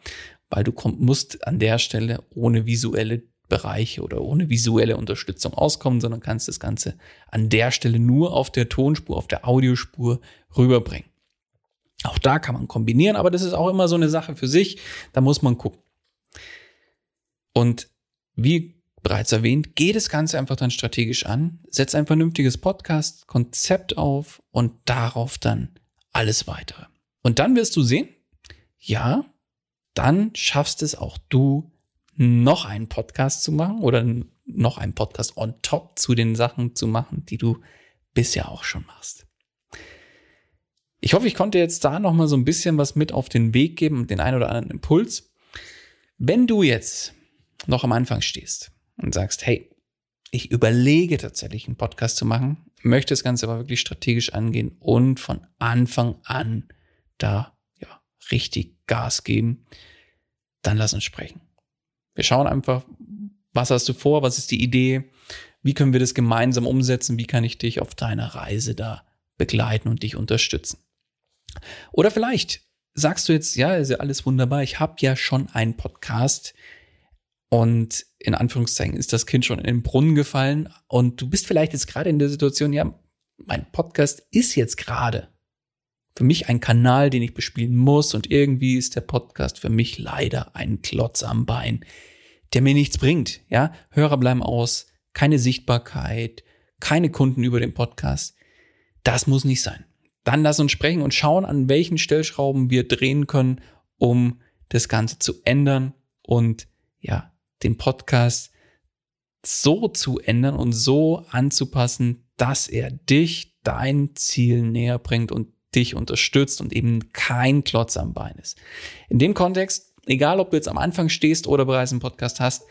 weil 0.50 0.64
du 0.64 0.72
komm, 0.72 0.98
musst 1.00 1.48
an 1.48 1.60
der 1.60 1.80
Stelle 1.80 2.24
ohne 2.30 2.66
visuelle 2.66 3.24
Bereiche 3.50 4.02
oder 4.02 4.22
ohne 4.22 4.50
visuelle 4.50 4.98
Unterstützung 4.98 5.54
auskommen, 5.54 6.02
sondern 6.02 6.20
kannst 6.20 6.48
das 6.48 6.60
Ganze 6.60 6.98
an 7.30 7.50
der 7.50 7.72
Stelle 7.72 8.00
nur 8.00 8.34
auf 8.34 8.52
der 8.52 8.70
Tonspur, 8.70 9.18
auf 9.18 9.28
der 9.28 9.48
Audiospur 9.48 10.20
rüberbringen. 10.58 11.10
Auch 12.04 12.18
da 12.18 12.40
kann 12.40 12.56
man 12.56 12.68
kombinieren, 12.68 13.16
aber 13.16 13.32
das 13.32 13.42
ist 13.42 13.54
auch 13.54 13.70
immer 13.70 13.88
so 13.88 13.96
eine 13.96 14.10
Sache 14.10 14.36
für 14.36 14.48
sich. 14.48 14.80
Da 15.14 15.22
muss 15.22 15.42
man 15.42 15.58
gucken. 15.58 15.82
Und 17.54 17.90
wie 18.36 18.76
bereits 19.02 19.32
erwähnt, 19.32 19.76
geht 19.76 19.96
das 19.96 20.10
Ganze 20.10 20.38
einfach 20.38 20.58
dann 20.58 20.70
strategisch 20.70 21.26
an, 21.26 21.60
setz 21.70 21.96
ein 21.96 22.06
vernünftiges 22.06 22.58
Podcast-Konzept 22.58 23.98
auf 23.98 24.44
und 24.52 24.74
darauf 24.86 25.38
dann 25.38 25.70
alles 26.12 26.48
weitere. 26.48 26.86
Und 27.24 27.40
dann 27.40 27.56
wirst 27.56 27.76
du 27.76 27.82
sehen, 27.82 28.10
ja, 28.78 29.26
dann 29.94 30.32
schaffst 30.36 30.84
es 30.84 30.96
auch 30.96 31.18
du 31.30 31.72
noch 32.18 32.66
einen 32.66 32.90
Podcast 32.90 33.44
zu 33.44 33.52
machen 33.52 33.80
oder 33.80 34.06
noch 34.46 34.78
einen 34.78 34.94
Podcast 34.94 35.38
on 35.38 35.54
top 35.62 35.98
zu 36.00 36.16
den 36.16 36.36
Sachen 36.36 36.76
zu 36.76 36.88
machen, 36.88 37.26
die 37.26 37.38
du 37.38 37.62
bisher 38.14 38.50
auch 38.50 38.64
schon 38.64 38.86
machst. 38.86 39.28
Ich 41.00 41.14
hoffe, 41.14 41.28
ich 41.28 41.36
konnte 41.36 41.60
jetzt 41.60 41.86
da 41.86 42.00
noch 42.00 42.14
mal 42.14 42.28
so 42.28 42.36
ein 42.36 42.46
bisschen 42.46 42.78
was 42.78 42.96
mit 42.96 43.12
auf 43.12 43.30
den 43.30 43.54
Weg 43.54 43.78
geben, 43.78 44.08
den 44.08 44.20
einen 44.20 44.38
oder 44.38 44.50
anderen 44.50 44.72
Impuls. 44.72 45.32
Wenn 46.18 46.48
du 46.48 46.64
jetzt 46.64 47.14
noch 47.68 47.84
am 47.84 47.92
Anfang 47.92 48.22
stehst 48.22 48.72
und 48.98 49.14
sagst, 49.14 49.46
hey, 49.46 49.70
ich 50.32 50.52
überlege 50.52 51.18
tatsächlich 51.18 51.68
einen 51.68 51.78
Podcast 51.78 52.18
zu 52.18 52.26
machen, 52.26 52.58
möchte 52.82 53.14
das 53.14 53.24
Ganze 53.24 53.48
aber 53.48 53.60
wirklich 53.60 53.80
strategisch 53.80 54.34
angehen 54.34 54.76
und 54.80 55.20
von 55.20 55.46
Anfang 55.60 56.16
an 56.24 56.68
da 57.20 57.56
ja 57.80 58.02
richtig 58.32 58.76
Gas 58.88 59.24
geben, 59.24 59.66
dann 60.64 60.78
lass 60.78 60.94
uns 60.94 61.04
sprechen. 61.04 61.47
Wir 62.18 62.24
schauen 62.24 62.48
einfach, 62.48 62.84
was 63.54 63.70
hast 63.70 63.88
du 63.88 63.94
vor, 63.94 64.24
was 64.24 64.40
ist 64.40 64.50
die 64.50 64.64
Idee, 64.64 65.12
wie 65.62 65.76
können 65.76 65.94
wir 65.94 66.00
das 66.00 66.16
gemeinsam 66.16 66.66
umsetzen, 66.66 67.20
wie 67.20 67.28
kann 67.28 67.44
ich 67.44 67.60
dich 67.60 67.80
auf 67.80 67.94
deiner 67.94 68.34
Reise 68.34 68.74
da 68.74 69.04
begleiten 69.38 69.88
und 69.88 70.02
dich 70.02 70.16
unterstützen. 70.16 70.80
Oder 71.92 72.10
vielleicht 72.10 72.62
sagst 72.96 73.30
du 73.30 73.34
jetzt, 73.34 73.56
ja, 73.56 73.76
ist 73.76 73.92
ja 73.92 73.98
alles 73.98 74.26
wunderbar, 74.26 74.64
ich 74.64 74.80
habe 74.80 74.96
ja 75.00 75.16
schon 75.16 75.48
einen 75.50 75.78
Podcast 75.78 76.56
und 77.50 78.04
in 78.18 78.34
Anführungszeichen 78.34 78.98
ist 78.98 79.14
das 79.14 79.28
Kind 79.28 79.46
schon 79.46 79.60
in 79.60 79.66
den 79.66 79.84
Brunnen 79.84 80.16
gefallen 80.16 80.74
und 80.88 81.22
du 81.22 81.30
bist 81.30 81.46
vielleicht 81.46 81.74
jetzt 81.74 81.86
gerade 81.86 82.10
in 82.10 82.18
der 82.18 82.30
Situation, 82.30 82.74
ja, 82.74 83.00
mein 83.46 83.72
Podcast 83.72 84.26
ist 84.32 84.56
jetzt 84.56 84.78
gerade 84.78 85.30
für 86.18 86.24
mich 86.24 86.50
ein 86.50 86.60
Kanal, 86.60 87.12
den 87.12 87.22
ich 87.22 87.36
bespielen 87.36 87.76
muss 87.76 88.16
und 88.16 88.32
irgendwie 88.32 88.76
ist 88.76 88.96
der 88.96 89.02
Podcast 89.02 89.60
für 89.60 89.70
mich 89.70 90.00
leider 90.00 90.56
ein 90.56 90.82
Klotz 90.82 91.22
am 91.22 91.46
Bein, 91.46 91.86
der 92.54 92.64
mir 92.64 92.74
nichts 92.74 92.98
bringt. 92.98 93.42
Ja, 93.50 93.72
Hörer 93.92 94.18
bleiben 94.18 94.42
aus, 94.42 94.88
keine 95.14 95.38
Sichtbarkeit, 95.38 96.44
keine 96.80 97.12
Kunden 97.12 97.44
über 97.44 97.60
den 97.60 97.76
Podcast. 97.76 98.36
Das 99.04 99.28
muss 99.28 99.46
nicht 99.46 99.62
sein. 99.62 99.86
Dann 100.24 100.42
lass 100.42 100.60
uns 100.60 100.72
sprechen 100.72 101.04
und 101.04 101.14
schauen, 101.14 101.46
an 101.46 101.70
welchen 101.70 102.00
Stellschrauben 102.00 102.72
wir 102.72 102.88
drehen 102.88 103.28
können, 103.28 103.62
um 104.00 104.42
das 104.70 104.90
Ganze 104.90 105.20
zu 105.20 105.36
ändern 105.44 105.94
und 106.24 106.68
ja, 107.00 107.32
den 107.62 107.78
Podcast 107.78 108.50
so 109.46 109.88
zu 109.88 110.18
ändern 110.18 110.56
und 110.56 110.74
so 110.74 111.28
anzupassen, 111.30 112.28
dass 112.38 112.68
er 112.68 112.90
dich 112.90 113.56
dein 113.62 114.16
Ziel 114.16 114.64
näher 114.64 114.98
bringt 114.98 115.32
und 115.32 115.57
dich 115.78 115.96
unterstützt 115.96 116.60
und 116.60 116.74
eben 116.74 117.14
kein 117.14 117.64
Klotz 117.64 117.96
am 117.96 118.14
Bein 118.14 118.36
ist. 118.42 118.58
In 119.10 119.20
dem 119.20 119.34
Kontext, 119.34 119.94
egal 120.06 120.40
ob 120.40 120.52
du 120.52 120.58
jetzt 120.58 120.68
am 120.68 120.78
Anfang 120.78 121.08
stehst 121.10 121.48
oder 121.48 121.66
bereits 121.66 121.92
einen 121.92 122.02
Podcast 122.02 122.40
hast, 122.40 122.64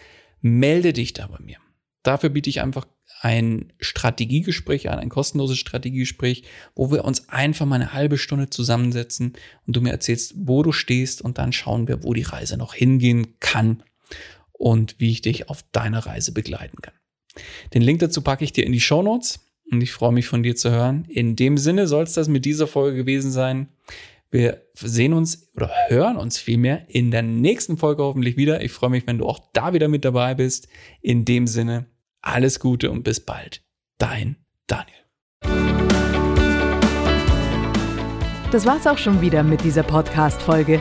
melde 0.42 0.92
dich 0.92 1.12
da 1.12 1.26
bei 1.28 1.38
mir. 1.38 1.56
Dafür 2.02 2.28
biete 2.30 2.50
ich 2.50 2.60
einfach 2.60 2.86
ein 3.20 3.72
Strategiegespräch 3.80 4.90
an, 4.90 4.98
ein 4.98 5.08
kostenloses 5.08 5.58
Strategiegespräch, 5.58 6.44
wo 6.74 6.90
wir 6.90 7.04
uns 7.04 7.28
einfach 7.28 7.64
mal 7.64 7.76
eine 7.76 7.92
halbe 7.92 8.18
Stunde 8.18 8.50
zusammensetzen 8.50 9.32
und 9.66 9.76
du 9.76 9.80
mir 9.80 9.90
erzählst, 9.90 10.34
wo 10.36 10.62
du 10.62 10.72
stehst 10.72 11.22
und 11.22 11.38
dann 11.38 11.52
schauen 11.52 11.88
wir, 11.88 12.04
wo 12.04 12.12
die 12.12 12.22
Reise 12.22 12.56
noch 12.56 12.74
hingehen 12.74 13.38
kann 13.40 13.82
und 14.52 14.96
wie 14.98 15.10
ich 15.10 15.22
dich 15.22 15.48
auf 15.48 15.64
deiner 15.72 16.00
Reise 16.06 16.32
begleiten 16.32 16.78
kann. 16.82 16.94
Den 17.74 17.82
Link 17.82 18.00
dazu 18.00 18.22
packe 18.22 18.44
ich 18.44 18.52
dir 18.52 18.66
in 18.66 18.72
die 18.72 18.80
Show 18.80 19.02
Notes 19.02 19.45
und 19.70 19.82
ich 19.82 19.92
freue 19.92 20.12
mich 20.12 20.26
von 20.28 20.42
dir 20.42 20.56
zu 20.56 20.70
hören. 20.70 21.04
In 21.08 21.36
dem 21.36 21.58
Sinne 21.58 21.86
soll 21.86 22.04
es 22.04 22.12
das 22.12 22.28
mit 22.28 22.44
dieser 22.44 22.66
Folge 22.66 22.96
gewesen 22.96 23.30
sein. 23.30 23.68
Wir 24.30 24.62
sehen 24.74 25.12
uns 25.12 25.50
oder 25.54 25.70
hören 25.88 26.16
uns 26.16 26.38
vielmehr 26.38 26.84
in 26.88 27.10
der 27.10 27.22
nächsten 27.22 27.76
Folge 27.76 28.02
hoffentlich 28.02 28.36
wieder. 28.36 28.62
Ich 28.62 28.72
freue 28.72 28.90
mich, 28.90 29.06
wenn 29.06 29.18
du 29.18 29.26
auch 29.26 29.40
da 29.52 29.72
wieder 29.72 29.88
mit 29.88 30.04
dabei 30.04 30.34
bist. 30.34 30.68
In 31.00 31.24
dem 31.24 31.46
Sinne, 31.46 31.86
alles 32.20 32.60
Gute 32.60 32.90
und 32.90 33.02
bis 33.02 33.20
bald. 33.20 33.62
Dein 33.98 34.36
Daniel. 34.66 34.96
Das 38.50 38.66
war's 38.66 38.86
auch 38.86 38.98
schon 38.98 39.20
wieder 39.20 39.42
mit 39.42 39.64
dieser 39.64 39.82
Podcast-Folge. 39.82 40.80